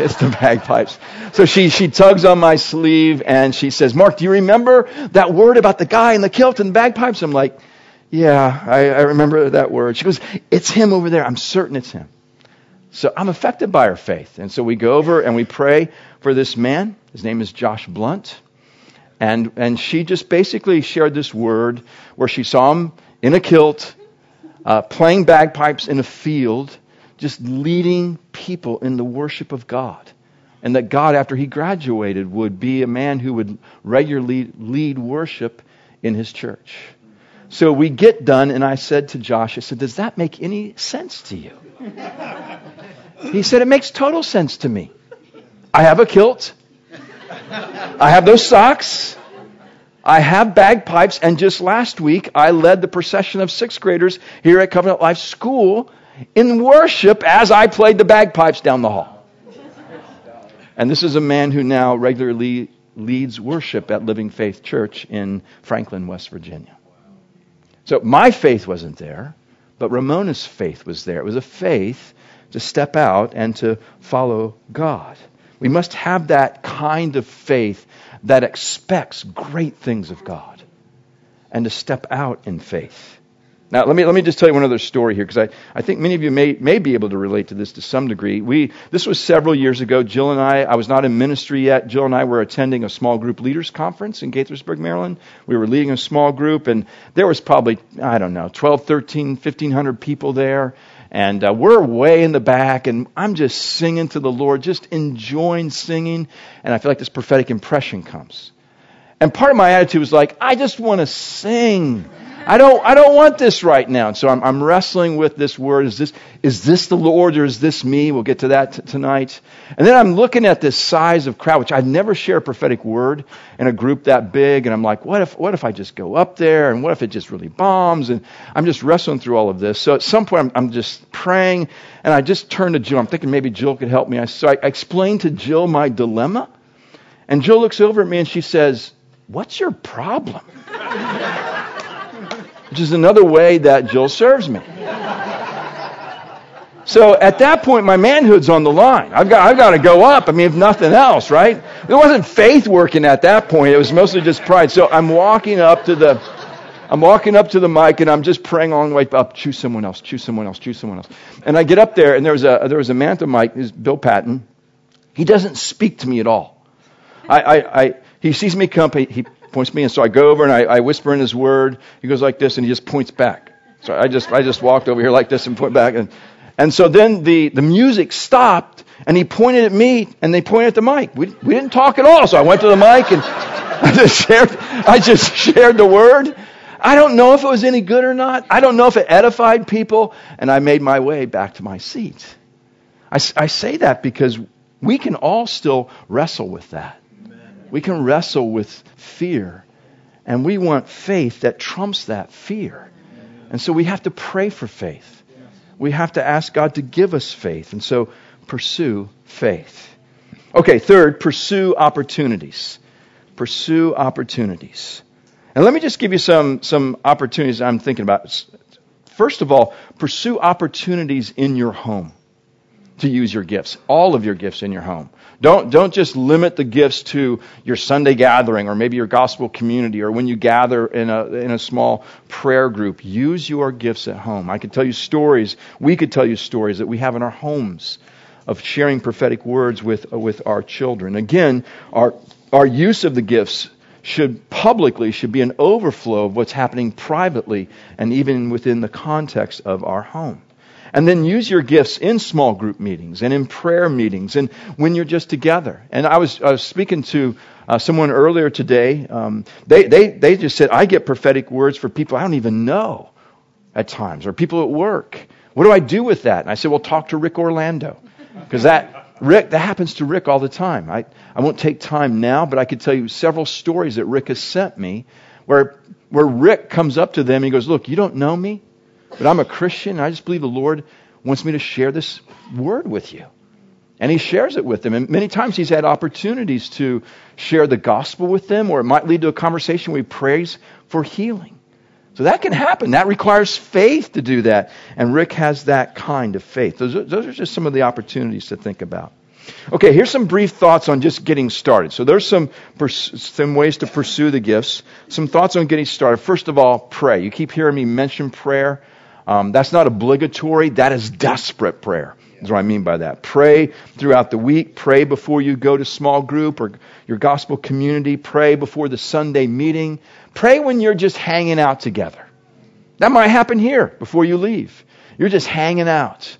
it's 0.00 0.16
the 0.16 0.28
bagpipes. 0.40 0.98
So 1.34 1.44
she, 1.44 1.68
she 1.68 1.86
tugs 1.86 2.24
on 2.24 2.40
my 2.40 2.56
sleeve 2.56 3.22
and 3.24 3.54
she 3.54 3.70
says, 3.70 3.94
Mark, 3.94 4.16
do 4.16 4.24
you 4.24 4.32
remember 4.32 4.88
that 5.10 5.32
word 5.32 5.56
about 5.56 5.78
the 5.78 5.86
guy 5.86 6.14
in 6.14 6.20
the 6.20 6.28
kilt 6.28 6.58
and 6.58 6.70
the 6.70 6.72
bagpipes? 6.72 7.22
I'm 7.22 7.30
like, 7.30 7.60
yeah, 8.10 8.64
I, 8.66 8.88
I 8.88 9.00
remember 9.02 9.50
that 9.50 9.70
word. 9.70 9.96
She 9.96 10.04
goes, 10.04 10.18
It's 10.50 10.68
him 10.68 10.92
over 10.92 11.10
there. 11.10 11.24
I'm 11.24 11.36
certain 11.36 11.76
it's 11.76 11.92
him. 11.92 12.08
So 12.90 13.12
I'm 13.16 13.28
affected 13.28 13.70
by 13.70 13.86
her 13.86 13.96
faith. 13.96 14.40
And 14.40 14.50
so 14.50 14.64
we 14.64 14.74
go 14.74 14.94
over 14.94 15.20
and 15.20 15.36
we 15.36 15.44
pray 15.44 15.90
for 16.22 16.34
this 16.34 16.56
man. 16.56 16.96
His 17.12 17.22
name 17.22 17.40
is 17.40 17.52
Josh 17.52 17.86
Blunt. 17.86 18.40
And, 19.20 19.52
and 19.54 19.78
she 19.78 20.02
just 20.02 20.28
basically 20.28 20.80
shared 20.80 21.14
this 21.14 21.32
word 21.32 21.82
where 22.16 22.26
she 22.26 22.42
saw 22.42 22.72
him 22.72 22.92
in 23.22 23.34
a 23.34 23.40
kilt, 23.40 23.94
uh, 24.68 24.82
playing 24.82 25.24
bagpipes 25.24 25.88
in 25.88 25.98
a 25.98 26.02
field, 26.02 26.76
just 27.16 27.40
leading 27.40 28.18
people 28.32 28.78
in 28.80 28.98
the 28.98 29.02
worship 29.02 29.52
of 29.52 29.66
God. 29.66 30.10
And 30.62 30.76
that 30.76 30.90
God, 30.90 31.14
after 31.14 31.34
he 31.34 31.46
graduated, 31.46 32.30
would 32.30 32.60
be 32.60 32.82
a 32.82 32.86
man 32.86 33.18
who 33.18 33.32
would 33.32 33.56
regularly 33.82 34.52
lead 34.58 34.98
worship 34.98 35.62
in 36.02 36.14
his 36.14 36.30
church. 36.30 36.76
So 37.48 37.72
we 37.72 37.88
get 37.88 38.26
done, 38.26 38.50
and 38.50 38.62
I 38.62 38.74
said 38.74 39.08
to 39.10 39.18
Josh, 39.18 39.56
I 39.56 39.62
said, 39.62 39.78
Does 39.78 39.96
that 39.96 40.18
make 40.18 40.42
any 40.42 40.74
sense 40.76 41.22
to 41.22 41.36
you? 41.36 41.58
He 43.20 43.42
said, 43.42 43.62
It 43.62 43.66
makes 43.66 43.90
total 43.90 44.22
sense 44.22 44.58
to 44.58 44.68
me. 44.68 44.92
I 45.74 45.82
have 45.82 45.98
a 45.98 46.06
kilt, 46.06 46.52
I 47.50 48.10
have 48.10 48.24
those 48.24 48.46
socks, 48.46 49.16
I 50.08 50.20
have 50.20 50.54
bagpipes, 50.54 51.18
and 51.18 51.38
just 51.38 51.60
last 51.60 52.00
week 52.00 52.30
I 52.34 52.52
led 52.52 52.80
the 52.80 52.88
procession 52.88 53.42
of 53.42 53.50
sixth 53.50 53.78
graders 53.78 54.18
here 54.42 54.58
at 54.58 54.70
Covenant 54.70 55.02
Life 55.02 55.18
School 55.18 55.90
in 56.34 56.64
worship 56.64 57.22
as 57.22 57.50
I 57.50 57.66
played 57.66 57.98
the 57.98 58.06
bagpipes 58.06 58.62
down 58.62 58.80
the 58.80 58.88
hall. 58.88 59.26
And 60.78 60.90
this 60.90 61.02
is 61.02 61.14
a 61.14 61.20
man 61.20 61.50
who 61.50 61.62
now 61.62 61.94
regularly 61.94 62.70
leads 62.96 63.38
worship 63.38 63.90
at 63.90 64.02
Living 64.02 64.30
Faith 64.30 64.62
Church 64.62 65.04
in 65.10 65.42
Franklin, 65.60 66.06
West 66.06 66.30
Virginia. 66.30 66.74
So 67.84 68.00
my 68.02 68.30
faith 68.30 68.66
wasn't 68.66 68.96
there, 68.96 69.34
but 69.78 69.90
Ramona's 69.90 70.46
faith 70.46 70.86
was 70.86 71.04
there. 71.04 71.18
It 71.18 71.24
was 71.24 71.36
a 71.36 71.42
faith 71.42 72.14
to 72.52 72.60
step 72.60 72.96
out 72.96 73.34
and 73.34 73.54
to 73.56 73.76
follow 74.00 74.54
God. 74.72 75.18
We 75.60 75.68
must 75.68 75.94
have 75.94 76.28
that 76.28 76.62
kind 76.62 77.16
of 77.16 77.26
faith 77.26 77.86
that 78.24 78.44
expects 78.44 79.24
great 79.24 79.76
things 79.76 80.10
of 80.10 80.24
God 80.24 80.62
and 81.50 81.64
to 81.64 81.70
step 81.70 82.06
out 82.10 82.42
in 82.46 82.60
faith. 82.60 83.18
Now, 83.70 83.84
let 83.84 83.94
me, 83.94 84.06
let 84.06 84.14
me 84.14 84.22
just 84.22 84.38
tell 84.38 84.48
you 84.48 84.54
one 84.54 84.64
other 84.64 84.78
story 84.78 85.14
here, 85.14 85.26
because 85.26 85.36
I, 85.36 85.48
I 85.74 85.82
think 85.82 86.00
many 86.00 86.14
of 86.14 86.22
you 86.22 86.30
may, 86.30 86.54
may 86.54 86.78
be 86.78 86.94
able 86.94 87.10
to 87.10 87.18
relate 87.18 87.48
to 87.48 87.54
this 87.54 87.72
to 87.72 87.82
some 87.82 88.08
degree. 88.08 88.40
We, 88.40 88.72
this 88.90 89.06
was 89.06 89.20
several 89.20 89.54
years 89.54 89.82
ago. 89.82 90.02
Jill 90.02 90.30
and 90.30 90.40
I, 90.40 90.62
I 90.62 90.76
was 90.76 90.88
not 90.88 91.04
in 91.04 91.18
ministry 91.18 91.66
yet. 91.66 91.86
Jill 91.86 92.06
and 92.06 92.14
I 92.14 92.24
were 92.24 92.40
attending 92.40 92.84
a 92.84 92.88
small 92.88 93.18
group 93.18 93.40
leaders 93.40 93.68
conference 93.68 94.22
in 94.22 94.32
Gaithersburg, 94.32 94.78
Maryland. 94.78 95.18
We 95.46 95.54
were 95.58 95.66
leading 95.66 95.90
a 95.90 95.98
small 95.98 96.32
group, 96.32 96.66
and 96.66 96.86
there 97.12 97.26
was 97.26 97.40
probably, 97.40 97.78
I 98.00 98.16
don't 98.16 98.32
know, 98.32 98.48
12, 98.50 98.86
13, 98.86 99.28
1500 99.36 100.00
people 100.00 100.32
there. 100.32 100.74
And 101.10 101.42
uh, 101.42 101.54
we're 101.54 101.80
way 101.80 102.22
in 102.22 102.32
the 102.32 102.40
back, 102.40 102.86
and 102.86 103.06
I'm 103.16 103.34
just 103.34 103.60
singing 103.60 104.08
to 104.08 104.20
the 104.20 104.30
Lord, 104.30 104.62
just 104.62 104.86
enjoying 104.86 105.70
singing. 105.70 106.28
And 106.62 106.74
I 106.74 106.78
feel 106.78 106.90
like 106.90 106.98
this 106.98 107.08
prophetic 107.08 107.50
impression 107.50 108.02
comes. 108.02 108.52
And 109.20 109.32
part 109.32 109.50
of 109.50 109.56
my 109.56 109.70
attitude 109.70 110.00
was 110.00 110.12
like, 110.12 110.36
I 110.40 110.54
just 110.54 110.78
want 110.78 111.00
to 111.00 111.06
sing. 111.06 112.04
I 112.48 112.56
don't, 112.56 112.82
I 112.82 112.94
don't 112.94 113.14
want 113.14 113.36
this 113.36 113.62
right 113.62 113.86
now. 113.86 114.12
So 114.12 114.26
I'm, 114.26 114.42
I'm 114.42 114.64
wrestling 114.64 115.18
with 115.18 115.36
this 115.36 115.58
word. 115.58 115.84
Is 115.84 115.98
this, 115.98 116.14
is 116.42 116.64
this 116.64 116.86
the 116.86 116.96
Lord 116.96 117.36
or 117.36 117.44
is 117.44 117.60
this 117.60 117.84
me? 117.84 118.10
We'll 118.10 118.22
get 118.22 118.38
to 118.38 118.48
that 118.48 118.72
t- 118.72 118.82
tonight. 118.82 119.42
And 119.76 119.86
then 119.86 119.94
I'm 119.94 120.14
looking 120.14 120.46
at 120.46 120.62
this 120.62 120.74
size 120.74 121.26
of 121.26 121.36
crowd, 121.36 121.58
which 121.58 121.72
I'd 121.72 121.86
never 121.86 122.14
share 122.14 122.38
a 122.38 122.40
prophetic 122.40 122.86
word 122.86 123.26
in 123.58 123.66
a 123.66 123.72
group 123.72 124.04
that 124.04 124.32
big. 124.32 124.64
And 124.64 124.72
I'm 124.72 124.82
like, 124.82 125.04
what 125.04 125.20
if, 125.20 125.38
what 125.38 125.52
if 125.52 125.62
I 125.62 125.72
just 125.72 125.94
go 125.94 126.14
up 126.14 126.36
there? 126.36 126.72
And 126.72 126.82
what 126.82 126.92
if 126.92 127.02
it 127.02 127.08
just 127.08 127.30
really 127.30 127.48
bombs? 127.48 128.08
And 128.08 128.24
I'm 128.54 128.64
just 128.64 128.82
wrestling 128.82 129.20
through 129.20 129.36
all 129.36 129.50
of 129.50 129.60
this. 129.60 129.78
So 129.78 129.94
at 129.94 130.02
some 130.02 130.24
point 130.24 130.46
I'm, 130.56 130.64
I'm 130.64 130.70
just 130.72 131.12
praying 131.12 131.68
and 132.02 132.14
I 132.14 132.22
just 132.22 132.50
turn 132.50 132.72
to 132.72 132.78
Jill. 132.78 132.98
I'm 132.98 133.06
thinking 133.06 133.30
maybe 133.30 133.50
Jill 133.50 133.76
could 133.76 133.88
help 133.88 134.08
me. 134.08 134.18
I, 134.18 134.24
so 134.24 134.48
I, 134.48 134.52
I 134.62 134.68
explain 134.68 135.18
to 135.18 135.30
Jill 135.30 135.66
my 135.66 135.90
dilemma. 135.90 136.48
And 137.28 137.42
Jill 137.42 137.60
looks 137.60 137.82
over 137.82 138.00
at 138.00 138.08
me 138.08 138.20
and 138.20 138.26
she 138.26 138.40
says, 138.40 138.92
what's 139.26 139.60
your 139.60 139.70
problem? 139.70 140.40
which 142.70 142.80
is 142.80 142.92
another 142.92 143.24
way 143.24 143.58
that 143.58 143.86
Jill 143.90 144.08
serves 144.08 144.48
me. 144.48 144.60
So 146.88 147.14
at 147.14 147.40
that 147.40 147.64
point, 147.64 147.84
my 147.84 147.98
manhood's 147.98 148.48
on 148.48 148.64
the 148.64 148.72
line. 148.72 149.12
I've 149.12 149.28
got, 149.28 149.46
I've 149.46 149.58
got 149.58 149.72
to 149.72 149.78
go 149.78 150.04
up. 150.04 150.30
I 150.30 150.32
mean, 150.32 150.46
if 150.46 150.54
nothing 150.54 150.94
else, 150.94 151.30
right? 151.30 151.62
It 151.86 151.94
wasn't 151.94 152.24
faith 152.26 152.66
working 152.66 153.04
at 153.04 153.22
that 153.22 153.50
point. 153.50 153.74
It 153.74 153.76
was 153.76 153.92
mostly 153.92 154.22
just 154.22 154.40
pride. 154.40 154.70
So 154.70 154.88
I'm 154.88 155.10
walking 155.10 155.60
up 155.60 155.84
to 155.84 155.94
the, 155.94 156.18
I'm 156.88 157.02
walking 157.02 157.36
up 157.36 157.50
to 157.50 157.60
the 157.60 157.68
mic 157.68 158.00
and 158.00 158.10
I'm 158.10 158.22
just 158.22 158.42
praying 158.42 158.72
all 158.72 158.88
the 158.88 158.94
way 158.94 159.06
up. 159.12 159.34
Choose 159.34 159.58
someone 159.58 159.84
else. 159.84 160.00
Choose 160.00 160.24
someone 160.24 160.46
else. 160.46 160.58
Choose 160.58 160.78
someone 160.78 160.96
else. 160.98 161.08
And 161.44 161.58
I 161.58 161.62
get 161.62 161.78
up 161.78 161.94
there 161.94 162.16
and 162.16 162.24
there 162.24 162.32
was 162.32 162.44
a 162.44 162.64
there 162.66 162.78
was 162.78 162.88
a 162.88 162.94
man 162.94 163.10
at 163.10 163.18
the 163.18 163.26
mic. 163.26 163.54
Is 163.54 163.70
Bill 163.70 163.98
Patton. 163.98 164.48
He 165.12 165.24
doesn't 165.24 165.56
speak 165.56 165.98
to 165.98 166.08
me 166.08 166.20
at 166.20 166.26
all. 166.26 166.64
I, 167.28 167.40
I, 167.40 167.82
I 167.82 167.94
he 168.20 168.32
sees 168.32 168.56
me 168.56 168.66
come. 168.66 168.90
He, 168.92 169.04
he 169.04 169.26
points 169.52 169.74
me, 169.74 169.82
and 169.82 169.92
so 169.92 170.02
I 170.02 170.08
go 170.08 170.30
over 170.30 170.44
and 170.44 170.52
I, 170.52 170.64
I 170.64 170.80
whisper 170.80 171.12
in 171.14 171.20
his 171.20 171.34
word. 171.34 171.78
He 172.02 172.08
goes 172.08 172.22
like 172.22 172.38
this, 172.38 172.58
and 172.58 172.64
he 172.64 172.70
just 172.70 172.86
points 172.86 173.10
back. 173.10 173.52
So 173.80 173.96
I 173.96 174.08
just 174.08 174.32
I 174.32 174.42
just 174.42 174.62
walked 174.62 174.88
over 174.88 175.00
here 175.00 175.10
like 175.10 175.28
this 175.28 175.46
and 175.46 175.56
point 175.56 175.72
back, 175.72 175.94
and 175.94 176.08
and 176.56 176.72
so 176.72 176.88
then 176.88 177.22
the 177.22 177.48
the 177.48 177.62
music 177.62 178.12
stopped, 178.12 178.84
and 179.06 179.16
he 179.16 179.24
pointed 179.24 179.64
at 179.64 179.72
me, 179.72 180.08
and 180.20 180.34
they 180.34 180.42
pointed 180.42 180.68
at 180.68 180.74
the 180.74 180.82
mic. 180.82 181.14
We 181.14 181.26
we 181.42 181.54
didn't 181.54 181.72
talk 181.72 181.98
at 181.98 182.04
all, 182.04 182.26
so 182.26 182.36
I 182.36 182.42
went 182.42 182.60
to 182.62 182.68
the 182.68 182.76
mic 182.76 183.12
and 183.12 183.22
I 183.80 183.92
just 183.94 184.26
shared 184.26 184.50
I 184.58 184.98
just 184.98 185.34
shared 185.34 185.76
the 185.76 185.86
word. 185.86 186.34
I 186.80 186.94
don't 186.94 187.16
know 187.16 187.34
if 187.34 187.42
it 187.42 187.46
was 187.46 187.64
any 187.64 187.80
good 187.80 188.04
or 188.04 188.14
not. 188.14 188.46
I 188.50 188.60
don't 188.60 188.76
know 188.76 188.86
if 188.86 188.96
it 188.96 189.06
edified 189.08 189.66
people, 189.66 190.14
and 190.38 190.50
I 190.50 190.60
made 190.60 190.82
my 190.82 191.00
way 191.00 191.26
back 191.26 191.54
to 191.54 191.62
my 191.62 191.78
seat. 191.78 192.36
I, 193.10 193.16
I 193.36 193.46
say 193.46 193.78
that 193.78 194.02
because 194.02 194.38
we 194.80 194.98
can 194.98 195.16
all 195.16 195.46
still 195.46 195.90
wrestle 196.08 196.48
with 196.48 196.70
that. 196.70 197.00
We 197.70 197.80
can 197.80 198.04
wrestle 198.04 198.50
with 198.50 198.70
fear. 198.96 199.64
And 200.26 200.44
we 200.44 200.58
want 200.58 200.88
faith 200.88 201.40
that 201.40 201.58
trumps 201.58 202.06
that 202.06 202.32
fear. 202.32 202.90
And 203.50 203.60
so 203.60 203.72
we 203.72 203.84
have 203.84 204.02
to 204.02 204.10
pray 204.10 204.50
for 204.50 204.66
faith. 204.66 205.22
We 205.78 205.90
have 205.92 206.12
to 206.12 206.24
ask 206.24 206.52
God 206.52 206.74
to 206.74 206.82
give 206.82 207.14
us 207.14 207.32
faith. 207.32 207.72
And 207.72 207.82
so 207.82 208.10
pursue 208.46 209.08
faith. 209.24 209.88
Okay, 210.54 210.78
third, 210.78 211.20
pursue 211.20 211.74
opportunities. 211.76 212.78
Pursue 213.36 213.94
opportunities. 213.94 215.02
And 215.54 215.64
let 215.64 215.72
me 215.72 215.80
just 215.80 215.98
give 215.98 216.12
you 216.12 216.18
some, 216.18 216.62
some 216.62 216.98
opportunities 217.04 217.62
I'm 217.62 217.78
thinking 217.78 218.02
about. 218.02 218.44
First 219.16 219.40
of 219.42 219.50
all, 219.50 219.74
pursue 219.98 220.38
opportunities 220.38 221.32
in 221.36 221.56
your 221.56 221.72
home 221.72 222.12
to 222.98 223.08
use 223.08 223.32
your 223.32 223.44
gifts, 223.44 223.76
all 223.86 224.14
of 224.14 224.24
your 224.24 224.34
gifts 224.34 224.62
in 224.62 224.72
your 224.72 224.82
home. 224.82 225.10
Don't, 225.40 225.70
don't 225.70 225.94
just 225.94 226.16
limit 226.16 226.56
the 226.56 226.64
gifts 226.64 227.04
to 227.04 227.40
your 227.64 227.76
Sunday 227.76 228.14
gathering 228.14 228.68
or 228.68 228.74
maybe 228.74 228.96
your 228.96 229.06
gospel 229.06 229.48
community 229.48 230.02
or 230.02 230.10
when 230.10 230.26
you 230.26 230.34
gather 230.34 230.86
in 230.86 231.10
a, 231.10 231.26
in 231.26 231.52
a 231.52 231.58
small 231.58 232.04
prayer 232.26 232.68
group. 232.68 233.04
Use 233.04 233.48
your 233.48 233.70
gifts 233.70 234.08
at 234.08 234.16
home. 234.16 234.50
I 234.50 234.58
could 234.58 234.72
tell 234.72 234.84
you 234.84 234.92
stories, 234.92 235.56
we 235.78 235.96
could 235.96 236.10
tell 236.10 236.26
you 236.26 236.34
stories 236.34 236.78
that 236.78 236.86
we 236.86 236.98
have 236.98 237.14
in 237.14 237.22
our 237.22 237.30
homes 237.30 237.98
of 238.48 238.60
sharing 238.60 238.98
prophetic 238.98 239.46
words 239.46 239.82
with, 239.82 240.10
with 240.10 240.42
our 240.46 240.62
children. 240.62 241.14
Again, 241.14 241.64
our, 241.92 242.14
our 242.52 242.66
use 242.66 243.04
of 243.04 243.14
the 243.14 243.22
gifts 243.22 243.68
should 244.02 244.48
publicly 244.48 245.12
should 245.12 245.30
be 245.30 245.42
an 245.42 245.52
overflow 245.58 246.24
of 246.24 246.34
what's 246.34 246.52
happening 246.52 246.90
privately 246.90 247.68
and 247.98 248.12
even 248.12 248.50
within 248.50 248.80
the 248.80 248.88
context 248.88 249.60
of 249.64 249.84
our 249.84 250.02
home. 250.02 250.42
And 250.92 251.06
then 251.06 251.24
use 251.24 251.50
your 251.50 251.62
gifts 251.62 251.98
in 251.98 252.18
small 252.18 252.54
group 252.54 252.80
meetings 252.80 253.22
and 253.22 253.32
in 253.32 253.46
prayer 253.46 253.88
meetings 253.88 254.36
and 254.36 254.50
when 254.76 254.94
you're 254.94 255.04
just 255.04 255.30
together. 255.30 255.82
And 255.90 256.06
I 256.06 256.18
was, 256.18 256.40
I 256.40 256.52
was 256.52 256.62
speaking 256.62 257.02
to 257.04 257.36
uh, 257.68 257.78
someone 257.78 258.10
earlier 258.10 258.50
today. 258.50 259.06
Um, 259.06 259.44
they, 259.66 259.84
they, 259.84 260.08
they 260.08 260.36
just 260.36 260.56
said, 260.56 260.70
I 260.70 260.86
get 260.86 261.04
prophetic 261.04 261.50
words 261.50 261.76
for 261.76 261.88
people 261.88 262.16
I 262.16 262.22
don't 262.22 262.34
even 262.34 262.64
know 262.64 263.10
at 263.74 263.88
times, 263.88 264.26
or 264.26 264.32
people 264.32 264.62
at 264.62 264.70
work. 264.70 265.26
What 265.54 265.64
do 265.64 265.72
I 265.72 265.78
do 265.78 266.02
with 266.02 266.22
that? 266.22 266.40
And 266.40 266.50
I 266.50 266.54
said, 266.54 266.70
well, 266.70 266.80
talk 266.80 267.08
to 267.08 267.16
Rick 267.16 267.38
Orlando. 267.38 268.00
Because 268.34 268.62
that, 268.62 269.14
Rick, 269.20 269.50
that 269.50 269.58
happens 269.58 269.94
to 269.94 270.04
Rick 270.04 270.28
all 270.28 270.38
the 270.38 270.48
time. 270.48 270.90
I, 270.90 271.04
I 271.34 271.42
won't 271.42 271.58
take 271.58 271.80
time 271.80 272.20
now, 272.20 272.46
but 272.46 272.58
I 272.58 272.64
could 272.64 272.80
tell 272.80 272.94
you 272.94 273.08
several 273.08 273.44
stories 273.44 273.96
that 273.96 274.06
Rick 274.06 274.28
has 274.28 274.38
sent 274.38 274.78
me 274.78 275.04
where, 275.46 275.76
where 276.08 276.26
Rick 276.26 276.70
comes 276.70 276.96
up 276.98 277.14
to 277.14 277.22
them 277.22 277.36
and 277.36 277.44
he 277.44 277.50
goes, 277.50 277.68
look, 277.68 277.88
you 277.88 277.96
don't 277.96 278.16
know 278.16 278.36
me, 278.36 278.62
but 279.10 279.26
I'm 279.26 279.40
a 279.40 279.44
Christian. 279.44 280.00
I 280.00 280.10
just 280.10 280.24
believe 280.24 280.40
the 280.40 280.48
Lord 280.48 280.84
wants 281.24 281.44
me 281.44 281.52
to 281.52 281.58
share 281.58 281.92
this 281.92 282.20
word 282.54 282.86
with 282.86 283.12
you. 283.12 283.26
And 284.00 284.12
he 284.12 284.18
shares 284.18 284.56
it 284.56 284.64
with 284.64 284.82
them. 284.82 284.94
And 284.94 285.08
many 285.08 285.26
times 285.26 285.56
he's 285.56 285.70
had 285.70 285.84
opportunities 285.84 286.68
to 286.70 287.02
share 287.36 287.66
the 287.66 287.76
gospel 287.76 288.28
with 288.28 288.46
them, 288.46 288.70
or 288.70 288.80
it 288.80 288.84
might 288.84 289.08
lead 289.08 289.22
to 289.22 289.28
a 289.28 289.32
conversation 289.32 289.92
where 289.92 290.02
he 290.02 290.08
prays 290.08 290.58
for 290.86 291.02
healing. 291.02 291.58
So 292.14 292.24
that 292.24 292.42
can 292.42 292.52
happen. 292.52 292.92
That 292.92 293.06
requires 293.06 293.56
faith 293.56 294.12
to 294.12 294.22
do 294.22 294.42
that. 294.42 294.72
And 294.96 295.14
Rick 295.14 295.32
has 295.34 295.64
that 295.64 295.94
kind 295.94 296.36
of 296.36 296.42
faith. 296.42 296.78
Those 296.78 296.96
are, 296.96 297.04
those 297.04 297.26
are 297.26 297.32
just 297.32 297.52
some 297.52 297.66
of 297.66 297.72
the 297.72 297.82
opportunities 297.82 298.46
to 298.46 298.56
think 298.56 298.82
about. 298.82 299.12
Okay, 299.72 299.92
here's 299.92 300.10
some 300.10 300.26
brief 300.26 300.50
thoughts 300.50 300.88
on 300.88 301.00
just 301.00 301.24
getting 301.24 301.48
started. 301.48 301.92
So 301.92 302.04
there's 302.04 302.26
some 302.26 302.50
some 302.88 303.54
ways 303.54 303.78
to 303.78 303.86
pursue 303.86 304.30
the 304.30 304.40
gifts. 304.40 304.82
Some 305.08 305.26
thoughts 305.26 305.56
on 305.56 305.66
getting 305.66 305.86
started. 305.86 306.18
First 306.18 306.48
of 306.48 306.58
all, 306.58 306.78
pray. 306.78 307.22
You 307.22 307.30
keep 307.30 307.52
hearing 307.52 307.74
me 307.74 307.84
mention 307.84 308.30
prayer. 308.30 308.82
Um, 309.28 309.52
that's 309.52 309.72
not 309.72 309.86
obligatory. 309.86 310.70
That 310.70 310.92
is 310.92 311.10
desperate 311.10 311.82
prayer. 311.82 312.16
That's 312.40 312.50
what 312.50 312.58
I 312.58 312.62
mean 312.62 312.82
by 312.82 312.96
that. 312.96 313.22
Pray 313.22 313.66
throughout 313.98 314.30
the 314.30 314.38
week. 314.38 314.74
Pray 314.74 315.04
before 315.04 315.42
you 315.42 315.54
go 315.54 315.76
to 315.76 315.84
small 315.84 316.22
group 316.22 316.62
or 316.62 316.72
your 317.06 317.18
gospel 317.18 317.58
community. 317.58 318.16
Pray 318.16 318.54
before 318.54 318.88
the 318.88 318.96
Sunday 318.96 319.46
meeting. 319.46 319.98
Pray 320.32 320.60
when 320.60 320.80
you're 320.80 320.94
just 320.94 321.18
hanging 321.18 321.60
out 321.60 321.80
together. 321.80 322.26
That 322.98 323.12
might 323.12 323.28
happen 323.28 323.58
here 323.58 323.88
before 323.98 324.24
you 324.24 324.38
leave. 324.38 324.82
You're 325.18 325.28
just 325.28 325.46
hanging 325.46 325.88
out 325.88 326.34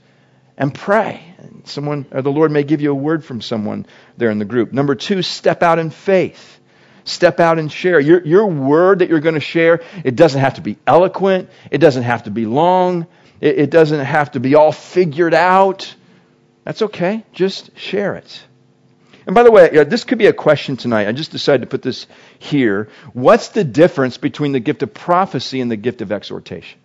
and 0.57 0.75
pray. 0.75 1.23
Someone, 1.65 2.07
or 2.11 2.23
the 2.23 2.33
Lord 2.33 2.51
may 2.51 2.63
give 2.63 2.81
you 2.81 2.91
a 2.91 2.95
word 2.95 3.23
from 3.23 3.43
someone 3.43 3.85
there 4.17 4.31
in 4.31 4.39
the 4.39 4.47
group. 4.47 4.73
Number 4.73 4.95
two, 4.95 5.21
step 5.21 5.63
out 5.63 5.79
in 5.79 5.91
faith. 5.91 6.58
Step 7.09 7.41
out 7.41 7.59
and 7.59 7.71
share. 7.71 7.99
Your, 7.99 8.25
your 8.25 8.47
word 8.47 9.01
that 9.01 9.09
you're 9.09 9.21
going 9.21 9.35
to 9.35 9.41
share, 9.41 9.83
it 10.05 10.15
doesn't 10.15 10.41
have 10.41 10.55
to 10.55 10.61
be 10.61 10.77
eloquent. 10.87 11.49
It 11.71 11.79
doesn't 11.79 12.03
have 12.03 12.25
to 12.25 12.31
be 12.31 12.47
long. 12.47 13.07
It, 13.41 13.59
it 13.59 13.71
doesn't 13.71 14.05
have 14.05 14.33
to 14.33 14.41
be 14.41 14.55
all 14.55 14.73
figured 14.73 15.35
out. 15.35 15.95
That's 16.65 16.83
okay. 16.83 17.25
Just 17.33 17.77
share 17.79 18.15
it. 18.17 18.43
And 19.27 19.35
by 19.35 19.43
the 19.43 19.51
way, 19.51 19.85
this 19.85 20.05
could 20.05 20.19
be 20.19 20.27
a 20.27 20.33
question 20.33 20.77
tonight. 20.79 21.07
I 21.07 21.13
just 21.13 21.33
decided 21.33 21.61
to 21.61 21.67
put 21.67 21.83
this 21.83 22.07
here. 22.39 22.89
What's 23.13 23.49
the 23.49 23.63
difference 23.63 24.17
between 24.17 24.53
the 24.53 24.61
gift 24.61 24.83
of 24.83 24.95
prophecy 24.95 25.61
and 25.61 25.71
the 25.71 25.77
gift 25.77 26.01
of 26.01 26.13
exhortation? 26.13 26.79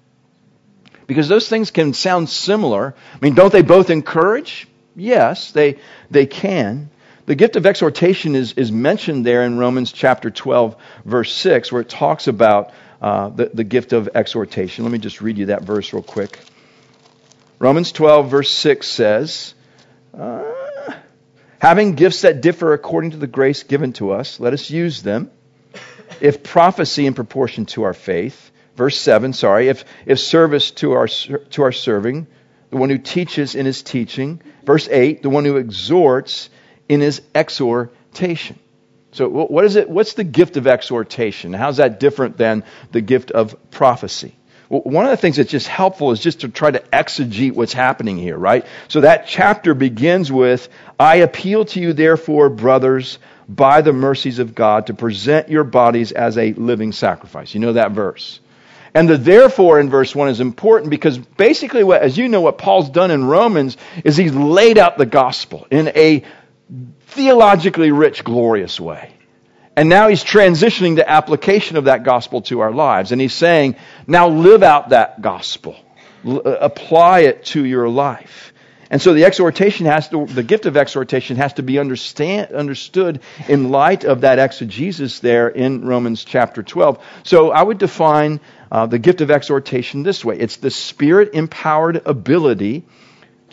Because 1.08 1.30
those 1.30 1.48
things 1.48 1.72
can 1.72 1.94
sound 1.94 2.30
similar. 2.30 2.96
I 3.14 3.18
mean, 3.22 3.34
don't 3.34 3.52
they 3.52 3.62
both 3.62 3.90
encourage? 3.90 4.68
Yes, 4.96 5.52
they, 5.52 5.80
they 6.12 6.26
can. 6.26 6.90
The 7.26 7.36
gift 7.36 7.56
of 7.56 7.66
exhortation 7.66 8.36
is, 8.36 8.54
is 8.54 8.72
mentioned 8.72 9.26
there 9.26 9.44
in 9.44 9.58
Romans 9.58 9.94
chapter 9.94 10.30
12, 10.30 10.76
verse 11.06 11.32
6, 11.34 11.72
where 11.72 11.82
it 11.82 11.88
talks 11.88 12.28
about 12.28 12.72
uh, 13.02 13.30
the, 13.30 13.52
the 13.54 13.64
gift 13.64 13.94
of 13.94 14.10
exhortation. 14.14 14.84
Let 14.84 14.92
me 14.92 15.00
just 15.00 15.22
read 15.22 15.38
you 15.38 15.46
that 15.48 15.64
verse 15.64 15.94
real 15.94 16.04
quick. 16.04 16.38
Romans 17.60 17.94
12, 17.94 18.30
verse 18.30 18.50
6 18.50 18.86
says, 18.86 19.54
uh, 20.18 20.52
Having 21.60 21.96
gifts 21.96 22.22
that 22.22 22.42
differ 22.42 22.74
according 22.74 23.12
to 23.12 23.18
the 23.18 23.28
grace 23.28 23.64
given 23.64 23.94
to 23.94 24.12
us, 24.12 24.42
let 24.42 24.52
us 24.52 24.70
use 24.70 25.02
them. 25.02 25.32
If 26.20 26.44
prophecy 26.44 27.06
in 27.06 27.14
proportion 27.14 27.66
to 27.68 27.84
our 27.84 27.94
faith, 27.94 28.52
verse 28.76 29.00
7, 29.00 29.32
sorry, 29.32 29.70
if, 29.70 29.86
if 30.06 30.20
service 30.20 30.72
to 30.72 30.92
our, 30.92 31.08
to 31.08 31.64
our 31.64 31.72
serving, 31.72 32.28
the 32.70 32.78
one 32.78 32.90
who 32.90 32.98
teaches 32.98 33.56
in 33.56 33.66
his 33.66 33.82
teaching. 33.82 34.42
Verse 34.66 34.90
8, 34.90 35.22
the 35.22 35.30
one 35.30 35.46
who 35.46 35.56
exhorts 35.56 36.50
in 36.94 37.02
his 37.02 37.22
exhortation. 37.34 38.60
So 39.12 39.30
what 39.30 39.66
is 39.66 39.76
it? 39.76 39.90
What's 39.90 40.14
the 40.14 40.24
gift 40.24 40.58
of 40.58 40.66
exhortation? 40.66 41.54
How's 41.54 41.78
that 41.78 42.00
different 42.00 42.38
than 42.38 42.64
the 42.92 43.02
gift 43.02 43.30
of 43.32 43.56
prophecy? 43.70 44.36
Well, 44.70 44.82
one 44.82 45.06
of 45.06 45.12
the 45.12 45.18
things 45.18 45.36
that's 45.36 45.52
just 45.52 45.68
helpful 45.68 46.12
is 46.12 46.20
just 46.20 46.42
to 46.42 46.50
try 46.50 46.72
to 46.72 46.80
exegete 46.80 47.54
what's 47.54 47.74
happening 47.74 48.18
here, 48.18 48.38
right? 48.38 48.66
So 48.88 49.02
that 49.02 49.28
chapter 49.28 49.76
begins 49.76 50.32
with, 50.32 50.68
I 51.00 51.18
appeal 51.18 51.66
to 51.66 51.80
you 51.80 51.94
therefore, 51.94 52.50
brothers, 52.50 53.20
by 53.48 53.82
the 53.82 53.94
mercies 53.94 54.40
of 54.40 54.56
God, 54.56 54.88
to 54.88 54.96
present 54.96 55.50
your 55.50 55.64
bodies 55.64 56.12
as 56.12 56.40
a 56.40 56.54
living 56.54 56.92
sacrifice. 56.92 57.54
You 57.54 57.60
know 57.60 57.74
that 57.74 57.92
verse. 57.92 58.40
And 58.96 59.10
the 59.10 59.18
therefore 59.18 59.80
in 59.80 59.90
verse 59.90 60.16
1 60.16 60.30
is 60.30 60.40
important 60.40 60.90
because 60.90 61.18
basically, 61.18 61.84
what, 61.84 62.02
as 62.02 62.18
you 62.18 62.28
know, 62.28 62.42
what 62.42 62.58
Paul's 62.58 62.90
done 62.90 63.12
in 63.12 63.26
Romans 63.26 63.78
is 64.04 64.18
he's 64.18 64.34
laid 64.34 64.78
out 64.78 64.98
the 64.98 65.06
gospel 65.06 65.68
in 65.70 65.90
a 65.90 66.24
theologically 67.08 67.92
rich, 67.92 68.24
glorious 68.24 68.80
way. 68.80 69.14
And 69.76 69.90
now 69.90 70.08
he's 70.08 70.24
transitioning 70.24 70.96
the 70.96 71.10
application 71.10 71.78
of 71.78 71.86
that 71.86 72.04
gospel 72.04 72.42
to 72.44 72.60
our 72.60 72.72
lives. 72.72 73.12
And 73.12 73.20
he's 73.20 73.34
saying, 73.34 73.76
now 74.06 74.30
live 74.30 74.62
out 74.62 74.90
that 74.90 75.22
gospel. 75.22 75.76
L- 76.26 76.42
uh, 76.46 76.58
apply 76.62 77.22
it 77.22 77.46
to 77.46 77.66
your 77.66 77.90
life. 77.90 78.54
And 78.92 79.02
so 79.02 79.16
the 79.16 79.26
exhortation 79.26 79.88
has 79.88 80.08
to, 80.10 80.28
the 80.28 80.44
gift 80.44 80.68
of 80.68 80.78
exhortation 80.78 81.38
has 81.38 81.54
to 81.54 81.64
be 81.64 81.80
understand, 81.80 82.52
understood 82.52 83.22
in 83.50 83.72
light 83.72 84.04
of 84.04 84.22
that 84.22 84.38
exegesis 84.38 85.20
there 85.20 85.50
in 85.50 85.84
Romans 85.84 86.24
chapter 86.24 86.62
12. 86.62 87.04
So 87.24 87.50
I 87.50 87.64
would 87.64 87.80
define 87.80 88.40
uh, 88.72 88.86
the 88.86 89.00
gift 89.00 89.22
of 89.22 89.32
exhortation 89.32 90.04
this 90.04 90.24
way 90.24 90.38
it's 90.38 90.58
the 90.58 90.70
spirit 90.70 91.34
empowered 91.34 92.04
ability 92.06 92.84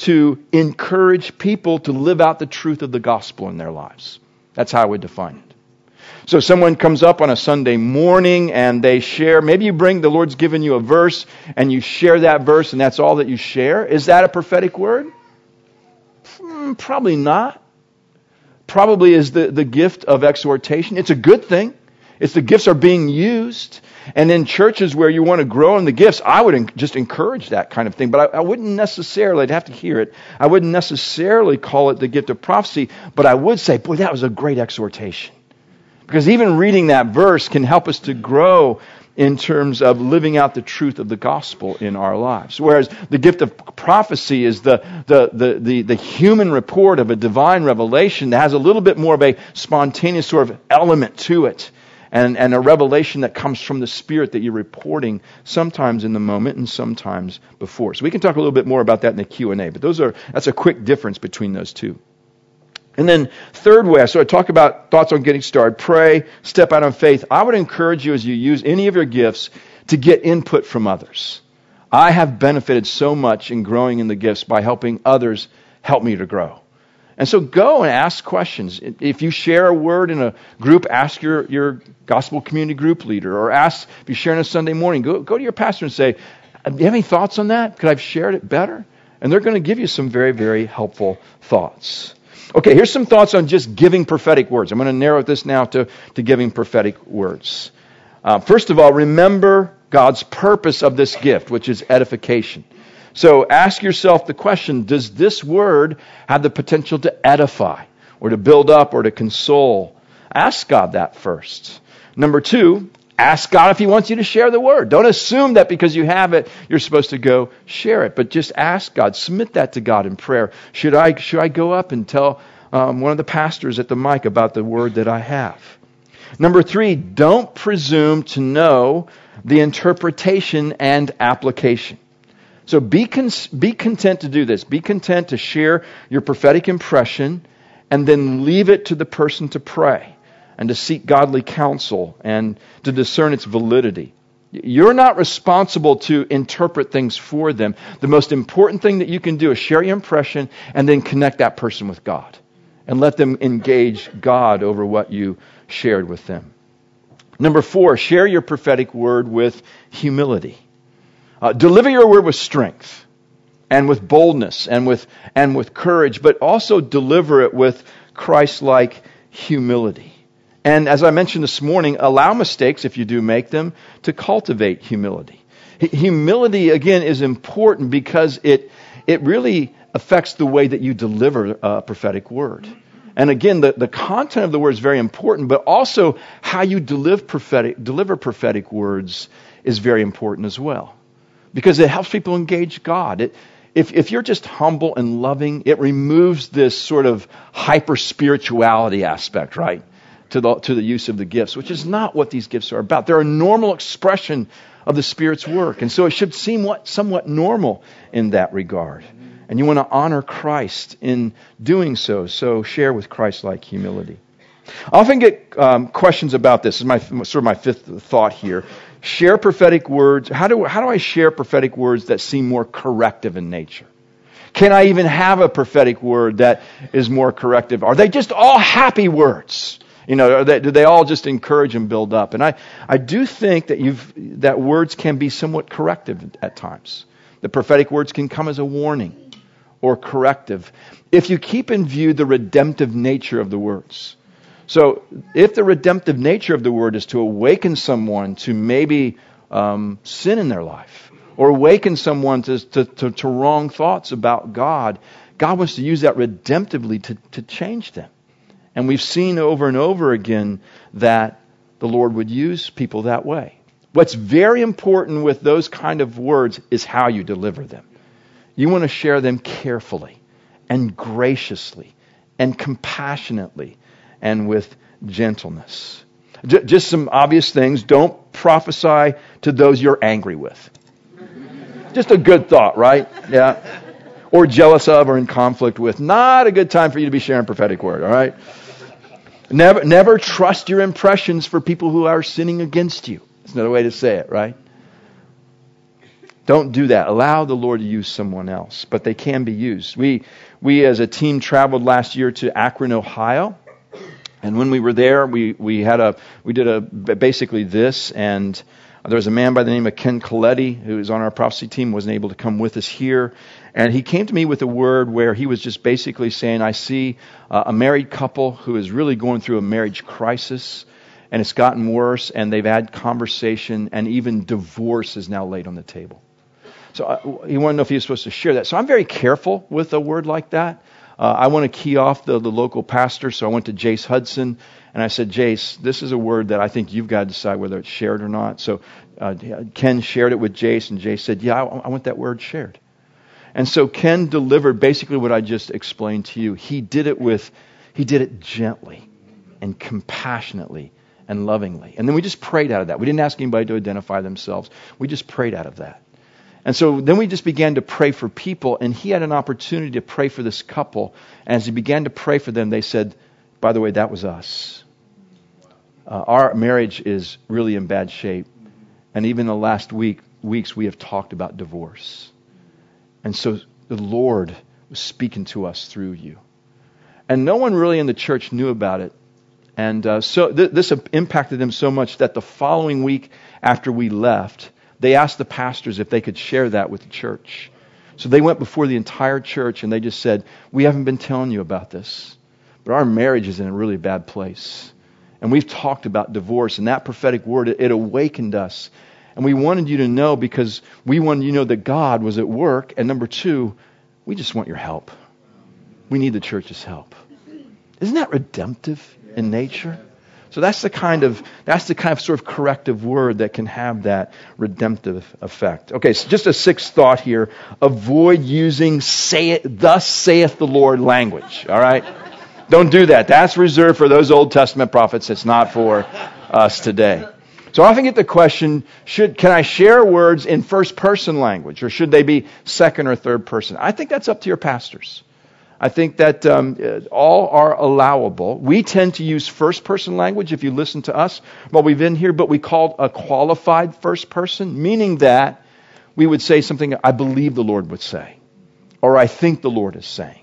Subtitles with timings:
[0.01, 4.19] to encourage people to live out the truth of the gospel in their lives.
[4.55, 5.55] That's how I would define it.
[6.27, 10.11] So someone comes up on a Sunday morning and they share, maybe you bring, the
[10.11, 13.37] Lord's given you a verse and you share that verse and that's all that you
[13.37, 13.85] share.
[13.85, 15.09] Is that a prophetic word?
[16.39, 17.63] Hmm, probably not.
[18.67, 20.97] Probably is the, the gift of exhortation.
[20.97, 21.75] It's a good thing.
[22.21, 23.81] It's the gifts are being used.
[24.15, 27.51] And in churches where you want to grow in the gifts, I would just encourage
[27.51, 28.11] that kind of thing.
[28.11, 31.99] But I, I, wouldn't necessarily, I'd have to hear it, I wouldn't necessarily call it
[31.99, 35.35] the gift of prophecy, but I would say, boy, that was a great exhortation.
[36.07, 38.81] Because even reading that verse can help us to grow
[39.17, 42.61] in terms of living out the truth of the gospel in our lives.
[42.61, 47.17] Whereas the gift of prophecy is the, the, the, the, the human report of a
[47.17, 51.47] divine revelation that has a little bit more of a spontaneous sort of element to
[51.47, 51.71] it
[52.13, 56.21] and, and a revelation that comes from the Spirit that you're reporting sometimes in the
[56.21, 57.95] moment and sometimes before.
[57.95, 60.01] So we can talk a little bit more about that in the Q&A, but those
[60.01, 61.99] are, that's a quick difference between those two.
[62.97, 65.79] And then third way, so I talk about thoughts on getting started.
[65.79, 67.25] Pray, step out on faith.
[67.31, 69.51] I would encourage you as you use any of your gifts
[69.89, 71.41] to get input from others.
[71.93, 75.49] I have benefited so much in growing in the gifts by helping others
[75.83, 76.61] help me to grow.
[77.21, 78.81] And so go and ask questions.
[78.83, 83.37] If you share a word in a group, ask your, your gospel community group leader,
[83.37, 85.93] or ask if you share on a Sunday morning, go, go to your pastor and
[85.93, 86.13] say,
[86.65, 87.79] Do you have any thoughts on that?
[87.79, 88.87] Could I have shared it better?
[89.21, 92.15] And they're going to give you some very, very helpful thoughts.
[92.55, 94.73] Okay, here's some thoughts on just giving prophetic words.
[94.73, 97.71] I'm going to narrow this now to, to giving prophetic words.
[98.25, 102.65] Uh, first of all, remember God's purpose of this gift, which is edification.
[103.15, 107.85] So ask yourself the question Does this word have the potential to edify,
[108.21, 109.97] or to build up, or to console?
[110.33, 111.81] Ask God that first.
[112.17, 114.89] Number two, ask God if He wants you to share the word.
[114.89, 118.53] Don't assume that because you have it, you're supposed to go share it, but just
[118.57, 119.17] ask God.
[119.17, 120.53] Submit that to God in prayer.
[120.73, 122.41] Should I, should I go up and tell
[122.73, 125.61] um, one of the pastors at the mic about the word that I have?
[126.39, 129.09] Number three, don't presume to know
[129.45, 131.99] the interpretation and application.
[132.71, 134.63] So be, con- be content to do this.
[134.63, 137.45] Be content to share your prophetic impression
[137.91, 140.15] and then leave it to the person to pray
[140.57, 144.15] and to seek godly counsel and to discern its validity.
[144.53, 147.75] You're not responsible to interpret things for them.
[147.99, 151.39] The most important thing that you can do is share your impression and then connect
[151.39, 152.39] that person with God
[152.87, 156.55] and let them engage God over what you shared with them.
[157.37, 160.57] Number four, share your prophetic word with humility.
[161.41, 163.07] Uh, deliver your word with strength
[163.71, 167.83] and with boldness and with, and with courage, but also deliver it with
[168.15, 170.13] Christ like humility.
[170.65, 173.73] And as I mentioned this morning, allow mistakes, if you do make them,
[174.03, 175.41] to cultivate humility.
[175.79, 178.71] Humility, again, is important because it,
[179.07, 182.69] it really affects the way that you deliver a prophetic word.
[183.17, 186.81] And again, the, the content of the word is very important, but also how you
[186.81, 189.31] deliver prophetic, deliver prophetic words
[189.65, 190.95] is very important as well.
[191.53, 193.21] Because it helps people engage God.
[193.21, 193.35] It,
[193.75, 199.57] if, if you're just humble and loving, it removes this sort of hyper spirituality aspect,
[199.57, 199.83] right?
[200.31, 202.79] To the, to the use of the gifts, which is not what these gifts are
[202.79, 203.07] about.
[203.07, 204.49] They're a normal expression
[204.87, 205.83] of the Spirit's work.
[205.83, 207.83] And so it should seem what, somewhat normal
[208.13, 209.05] in that regard.
[209.49, 212.27] And you want to honor Christ in doing so.
[212.27, 214.19] So share with Christ like humility.
[214.93, 216.77] I often get um, questions about this.
[216.77, 218.65] This is my, sort of my fifth thought here.
[219.01, 220.29] Share prophetic words.
[220.29, 223.87] How do, how do I share prophetic words that seem more corrective in nature?
[224.53, 227.85] Can I even have a prophetic word that is more corrective?
[227.85, 229.79] Are they just all happy words?
[230.07, 232.35] You know, they, do they all just encourage and build up?
[232.35, 232.55] And I,
[232.89, 237.07] I do think that you've, that words can be somewhat corrective at times.
[237.43, 239.33] The prophetic words can come as a warning
[239.81, 240.73] or corrective
[241.13, 244.17] if you keep in view the redemptive nature of the words.
[244.71, 245.03] So,
[245.35, 249.19] if the redemptive nature of the word is to awaken someone to maybe
[249.51, 254.53] um, sin in their life, or awaken someone to, to, to, to, wrong thoughts about
[254.53, 255.01] God,
[255.39, 258.09] God wants to use that redemptively to, to change them.
[258.77, 260.61] And we've seen over and over again
[260.95, 261.41] that
[261.81, 263.59] the Lord would use people that way.
[263.93, 267.89] What's very important with those kind of words is how you deliver them.
[268.55, 270.23] You want to share them carefully
[270.69, 271.93] and graciously
[272.39, 273.77] and compassionately
[274.23, 274.75] and with
[275.07, 276.05] gentleness.
[276.47, 277.83] J- just some obvious things.
[277.83, 280.71] Don't prophesy to those you're angry with.
[281.93, 283.09] Just a good thought, right?
[283.29, 283.81] Yeah.
[284.31, 285.99] Or jealous of or in conflict with.
[285.99, 288.35] Not a good time for you to be sharing prophetic word, all right?
[289.51, 293.21] Never, never trust your impressions for people who are sinning against you.
[293.43, 294.55] That's another way to say it, right?
[296.47, 297.09] Don't do that.
[297.09, 299.97] Allow the Lord to use someone else, but they can be used.
[299.97, 300.25] We,
[300.61, 303.59] we as a team traveled last year to Akron, Ohio.
[304.43, 308.61] And when we were there, we, we had a, we did a, basically this, and
[309.07, 311.69] there was a man by the name of Ken Coletti who was on our prophecy
[311.69, 313.35] team, wasn't able to come with us here.
[313.75, 316.73] And he came to me with a word where he was just basically saying, I
[316.73, 317.19] see
[317.51, 320.85] uh, a married couple who is really going through a marriage crisis,
[321.31, 325.75] and it's gotten worse, and they've had conversation, and even divorce is now laid on
[325.75, 326.21] the table.
[326.93, 328.67] So uh, he wanted to know if he was supposed to share that.
[328.67, 330.83] So I'm very careful with a word like that.
[331.21, 334.07] Uh, I want to key off the, the local pastor, so I went to Jace
[334.07, 334.57] Hudson
[334.95, 337.57] and I said, Jace, this is a word that I think you've got to decide
[337.57, 338.59] whether it's shared or not.
[338.59, 338.81] So
[339.21, 339.35] uh,
[339.75, 342.81] Ken shared it with Jace, and Jace said, Yeah, I, I want that word shared.
[343.55, 346.55] And so Ken delivered basically what I just explained to you.
[346.55, 347.51] He did it with,
[347.93, 349.07] he did it gently
[349.61, 350.91] and compassionately
[351.29, 351.97] and lovingly.
[351.99, 352.99] And then we just prayed out of that.
[352.99, 354.71] We didn't ask anybody to identify themselves.
[354.99, 356.03] We just prayed out of that.
[356.65, 359.93] And so then we just began to pray for people, and he had an opportunity
[359.93, 361.15] to pray for this couple.
[361.47, 363.15] And as he began to pray for them, they said,
[363.61, 364.85] By the way, that was us.
[366.07, 368.47] Uh, our marriage is really in bad shape.
[369.15, 372.31] And even the last week, weeks, we have talked about divorce.
[373.25, 374.55] And so the Lord
[374.89, 376.39] was speaking to us through you.
[377.29, 379.13] And no one really in the church knew about it.
[379.77, 383.31] And uh, so th- this impacted them so much that the following week
[383.63, 384.71] after we left,
[385.01, 387.71] they asked the pastors if they could share that with the church.
[388.17, 391.51] So they went before the entire church and they just said, We haven't been telling
[391.51, 392.37] you about this,
[392.85, 394.93] but our marriage is in a really bad place.
[395.41, 398.91] And we've talked about divorce, and that prophetic word, it, it awakened us.
[399.35, 402.37] And we wanted you to know because we wanted you to know that God was
[402.37, 402.93] at work.
[402.99, 403.75] And number two,
[404.27, 405.11] we just want your help.
[406.11, 407.15] We need the church's help.
[408.01, 409.99] Isn't that redemptive in nature?
[410.51, 413.67] So that's the kind of that's the kind of sort of corrective word that can
[413.67, 415.93] have that redemptive effect.
[415.93, 421.01] Okay, so just a sixth thought here: avoid using "say it, thus saith the Lord"
[421.01, 421.67] language.
[421.69, 422.05] All right,
[422.69, 423.29] don't do that.
[423.29, 425.31] That's reserved for those Old Testament prophets.
[425.31, 426.05] It's not for
[426.51, 427.27] us today.
[427.73, 431.83] So I often get the question, should, can I share words in first person language
[431.85, 433.77] or should they be second or third person?
[433.79, 435.23] I think that's up to your pastors.
[435.81, 436.77] I think that um,
[437.11, 438.59] all are allowable.
[438.59, 441.41] We tend to use first person language if you listen to us
[441.71, 445.65] while we've been here, but we call a qualified first person, meaning that
[446.15, 448.37] we would say something I believe the Lord would say,
[449.01, 450.43] or I think the Lord is saying.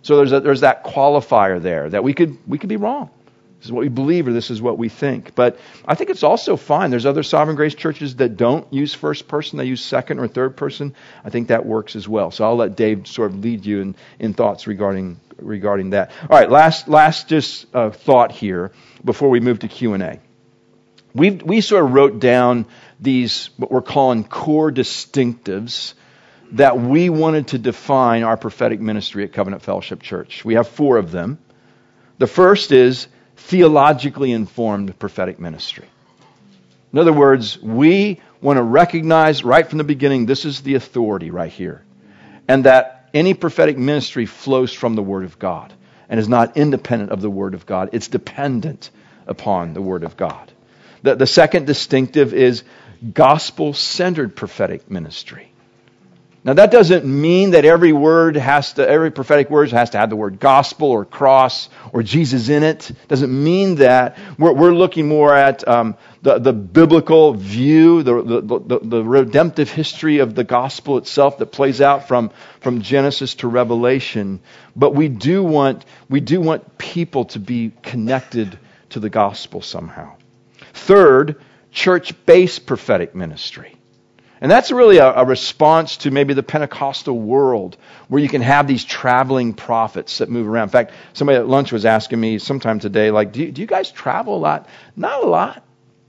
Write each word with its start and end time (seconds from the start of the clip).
So 0.00 0.16
there's, 0.16 0.32
a, 0.32 0.40
there's 0.40 0.60
that 0.60 0.84
qualifier 0.84 1.60
there 1.60 1.90
that 1.90 2.02
we 2.02 2.14
could, 2.14 2.38
we 2.48 2.56
could 2.56 2.70
be 2.70 2.76
wrong. 2.76 3.10
This 3.58 3.66
is 3.66 3.72
what 3.72 3.80
we 3.80 3.88
believe 3.88 4.28
or 4.28 4.32
this 4.32 4.50
is 4.50 4.62
what 4.62 4.78
we 4.78 4.88
think. 4.88 5.34
But 5.34 5.58
I 5.84 5.96
think 5.96 6.10
it's 6.10 6.22
also 6.22 6.56
fine. 6.56 6.90
There's 6.90 7.06
other 7.06 7.24
sovereign 7.24 7.56
grace 7.56 7.74
churches 7.74 8.16
that 8.16 8.36
don't 8.36 8.72
use 8.72 8.94
first 8.94 9.26
person, 9.26 9.58
they 9.58 9.64
use 9.64 9.84
second 9.84 10.20
or 10.20 10.28
third 10.28 10.56
person. 10.56 10.94
I 11.24 11.30
think 11.30 11.48
that 11.48 11.66
works 11.66 11.96
as 11.96 12.08
well. 12.08 12.30
So 12.30 12.44
I'll 12.44 12.56
let 12.56 12.76
Dave 12.76 13.08
sort 13.08 13.32
of 13.32 13.40
lead 13.40 13.66
you 13.66 13.80
in, 13.80 13.96
in 14.18 14.34
thoughts 14.34 14.66
regarding 14.66 15.20
regarding 15.38 15.90
that. 15.90 16.10
All 16.22 16.38
right, 16.38 16.50
last 16.50 16.88
last 16.88 17.28
just 17.28 17.66
uh, 17.74 17.90
thought 17.90 18.32
here 18.32 18.72
before 19.04 19.28
we 19.28 19.40
move 19.40 19.60
to 19.60 19.68
Q&A. 19.68 20.20
We 21.14 21.30
we 21.30 21.60
sort 21.60 21.84
of 21.84 21.92
wrote 21.92 22.20
down 22.20 22.66
these 23.00 23.50
what 23.56 23.72
we're 23.72 23.82
calling 23.82 24.24
core 24.24 24.70
distinctives 24.70 25.94
that 26.52 26.78
we 26.78 27.10
wanted 27.10 27.48
to 27.48 27.58
define 27.58 28.22
our 28.22 28.36
prophetic 28.36 28.80
ministry 28.80 29.24
at 29.24 29.32
Covenant 29.32 29.62
Fellowship 29.62 30.00
Church. 30.02 30.44
We 30.44 30.54
have 30.54 30.68
four 30.68 30.96
of 30.96 31.10
them. 31.10 31.38
The 32.18 32.26
first 32.26 32.72
is 32.72 33.06
theologically 33.38 34.32
informed 34.32 34.98
prophetic 34.98 35.38
ministry. 35.38 35.86
In 36.92 36.98
other 36.98 37.12
words, 37.12 37.60
we 37.60 38.20
want 38.40 38.56
to 38.56 38.62
recognize 38.62 39.44
right 39.44 39.66
from 39.66 39.78
the 39.78 39.84
beginning 39.84 40.26
this 40.26 40.44
is 40.44 40.60
the 40.60 40.74
authority 40.74 41.30
right 41.30 41.50
here. 41.50 41.84
And 42.46 42.64
that 42.64 43.08
any 43.14 43.34
prophetic 43.34 43.78
ministry 43.78 44.26
flows 44.26 44.72
from 44.72 44.94
the 44.94 45.02
Word 45.02 45.24
of 45.24 45.38
God 45.38 45.72
and 46.08 46.18
is 46.18 46.28
not 46.28 46.56
independent 46.56 47.10
of 47.10 47.20
the 47.20 47.30
Word 47.30 47.54
of 47.54 47.66
God. 47.66 47.90
It's 47.92 48.08
dependent 48.08 48.90
upon 49.26 49.74
the 49.74 49.82
Word 49.82 50.04
of 50.04 50.16
God. 50.16 50.52
The, 51.02 51.14
the 51.14 51.26
second 51.26 51.66
distinctive 51.66 52.34
is 52.34 52.64
gospel 53.12 53.72
centered 53.72 54.34
prophetic 54.34 54.90
ministry. 54.90 55.52
Now 56.48 56.54
that 56.54 56.70
doesn't 56.70 57.04
mean 57.04 57.50
that 57.50 57.66
every 57.66 57.92
word 57.92 58.36
has 58.36 58.72
to, 58.72 58.88
every 58.88 59.10
prophetic 59.10 59.50
word 59.50 59.70
has 59.72 59.90
to 59.90 59.98
have 59.98 60.08
the 60.08 60.16
word 60.16 60.40
gospel 60.40 60.90
or 60.90 61.04
cross 61.04 61.68
or 61.92 62.02
Jesus 62.02 62.48
in 62.48 62.62
it. 62.62 62.90
Doesn't 63.06 63.30
mean 63.30 63.74
that. 63.74 64.16
We're, 64.38 64.54
we're 64.54 64.72
looking 64.72 65.08
more 65.08 65.34
at 65.34 65.68
um, 65.68 65.98
the, 66.22 66.38
the 66.38 66.54
biblical 66.54 67.34
view, 67.34 68.02
the, 68.02 68.22
the, 68.22 68.60
the, 68.60 68.78
the 68.82 69.04
redemptive 69.04 69.70
history 69.70 70.20
of 70.20 70.34
the 70.34 70.42
gospel 70.42 70.96
itself 70.96 71.36
that 71.36 71.52
plays 71.52 71.82
out 71.82 72.08
from, 72.08 72.30
from 72.60 72.80
Genesis 72.80 73.34
to 73.34 73.46
Revelation. 73.46 74.40
But 74.74 74.94
we 74.94 75.08
do 75.08 75.44
want, 75.44 75.84
we 76.08 76.20
do 76.20 76.40
want 76.40 76.78
people 76.78 77.26
to 77.26 77.40
be 77.40 77.72
connected 77.82 78.58
to 78.88 79.00
the 79.00 79.10
gospel 79.10 79.60
somehow. 79.60 80.16
Third, 80.72 81.42
church-based 81.72 82.64
prophetic 82.64 83.14
ministry. 83.14 83.77
And 84.40 84.50
that's 84.50 84.70
really 84.70 84.98
a, 84.98 85.12
a, 85.12 85.24
response 85.24 85.98
to 85.98 86.10
maybe 86.10 86.32
the 86.32 86.42
Pentecostal 86.42 87.18
world 87.18 87.76
where 88.08 88.22
you 88.22 88.28
can 88.28 88.42
have 88.42 88.68
these 88.68 88.84
traveling 88.84 89.52
prophets 89.52 90.18
that 90.18 90.28
move 90.28 90.46
around. 90.46 90.64
In 90.64 90.70
fact, 90.70 90.92
somebody 91.12 91.38
at 91.38 91.48
lunch 91.48 91.72
was 91.72 91.84
asking 91.84 92.20
me 92.20 92.38
sometime 92.38 92.78
today, 92.78 93.10
like, 93.10 93.32
do 93.32 93.40
you, 93.40 93.52
do 93.52 93.60
you 93.60 93.66
guys 93.66 93.90
travel 93.90 94.36
a 94.36 94.38
lot? 94.38 94.68
Not 94.94 95.24
a 95.24 95.26
lot. 95.26 95.64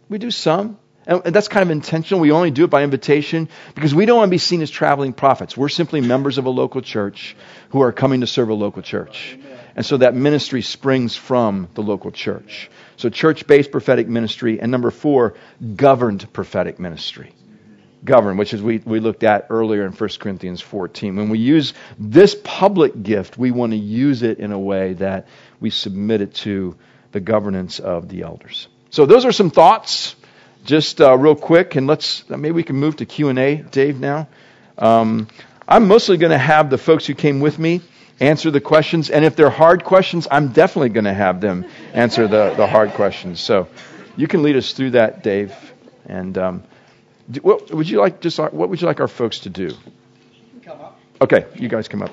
We 0.10 0.20
do 0.20 0.30
some. 0.32 0.78
And 1.08 1.34
that's 1.34 1.48
kind 1.48 1.64
of 1.64 1.72
intentional. 1.72 2.20
We 2.20 2.32
only 2.32 2.52
do 2.52 2.66
it 2.66 2.70
by 2.70 2.84
invitation 2.84 3.50
because 3.74 3.96
we 3.96 4.06
don't 4.06 4.18
want 4.18 4.30
to 4.30 4.32
be 4.32 4.38
seen 4.38 4.62
as 4.62 4.70
traveling 4.70 5.14
prophets. 5.14 5.58
We're 5.58 5.70
simply 5.70 6.02
members 6.02 6.38
of 6.38 6.46
a 6.46 6.52
local 6.52 6.82
church 6.82 7.36
who 7.70 7.82
are 7.82 7.92
coming 7.92 8.22
to 8.22 8.28
serve 8.28 8.50
a 8.50 8.54
local 8.54 8.84
church. 8.84 9.40
And 9.76 9.84
so 9.84 9.98
that 9.98 10.14
ministry 10.14 10.62
springs 10.62 11.16
from 11.16 11.70
the 11.74 11.82
local 11.82 12.12
church. 12.12 12.70
So 12.98 13.10
church 13.10 13.48
based 13.48 13.72
prophetic 13.72 14.08
ministry. 14.08 14.60
And 14.60 14.72
number 14.72 14.92
four, 14.92 15.34
governed 15.76 16.32
prophetic 16.32 16.80
ministry 16.80 17.34
govern, 18.04 18.38
which 18.38 18.54
is 18.54 18.62
we, 18.62 18.78
we 18.80 19.00
looked 19.00 19.24
at 19.24 19.48
earlier 19.50 19.86
in 19.86 19.92
1 19.92 20.10
Corinthians 20.20 20.62
14. 20.62 21.16
When 21.16 21.30
we 21.30 21.40
use 21.40 21.74
this 21.98 22.36
public 22.44 23.02
gift, 23.04 23.38
we 23.38 23.52
want 23.52 23.74
to 23.74 23.78
use 23.78 24.24
it 24.24 24.40
in 24.40 24.52
a 24.52 24.60
way 24.60 24.94
that 24.94 25.28
we 25.60 25.70
submit 25.70 26.22
it 26.22 26.34
to 26.36 26.76
the 27.12 27.20
governance 27.20 27.80
of 27.80 28.08
the 28.10 28.22
elders. 28.22 28.68
So 28.90 29.06
those 29.06 29.26
are 29.26 29.32
some 29.32 29.50
thoughts, 29.50 30.16
just 30.66 31.02
uh, 31.02 31.18
real 31.18 31.36
quick, 31.36 31.76
and 31.76 31.88
let's 31.88 32.28
maybe 32.30 32.52
we 32.52 32.64
can 32.64 32.76
move 32.76 32.98
to 32.98 33.06
Q 33.06 33.30
and 33.30 33.40
A, 33.40 33.56
Dave. 33.56 34.00
Now, 34.00 34.28
um, 34.78 35.28
I'm 35.68 35.88
mostly 35.88 36.18
going 36.18 36.32
to 36.32 36.38
have 36.38 36.70
the 36.70 36.78
folks 36.78 37.06
who 37.06 37.14
came 37.14 37.40
with 37.40 37.60
me 37.60 37.82
answer 38.20 38.52
the 38.52 38.62
questions, 38.62 39.10
and 39.10 39.24
if 39.24 39.36
they're 39.36 39.50
hard 39.50 39.84
questions, 39.84 40.28
I'm 40.30 40.50
definitely 40.50 40.90
going 40.90 41.06
to 41.06 41.14
have 41.14 41.40
them 41.42 41.66
answer 41.94 42.28
the, 42.28 42.54
the 42.56 42.68
hard 42.68 42.92
questions. 42.92 43.40
So 43.40 43.68
you 44.18 44.28
can 44.28 44.44
lead 44.44 44.56
us 44.56 44.74
through 44.74 44.92
that, 44.92 45.24
Dave, 45.24 45.54
and. 46.06 46.38
Um, 46.38 46.64
what 47.42 47.72
would 47.72 47.90
you 47.90 48.00
like? 48.00 48.22
Just 48.22 48.40
what 48.40 48.70
would 48.70 48.82
you 48.82 48.88
like 48.88 49.00
our 49.00 49.08
folks 49.08 49.40
to 49.40 49.50
do? 49.50 49.76
Come 50.64 50.82
up. 50.82 51.00
Okay, 51.22 51.46
you 51.56 51.68
guys 51.68 51.88
come 51.88 52.02
up. 52.02 52.12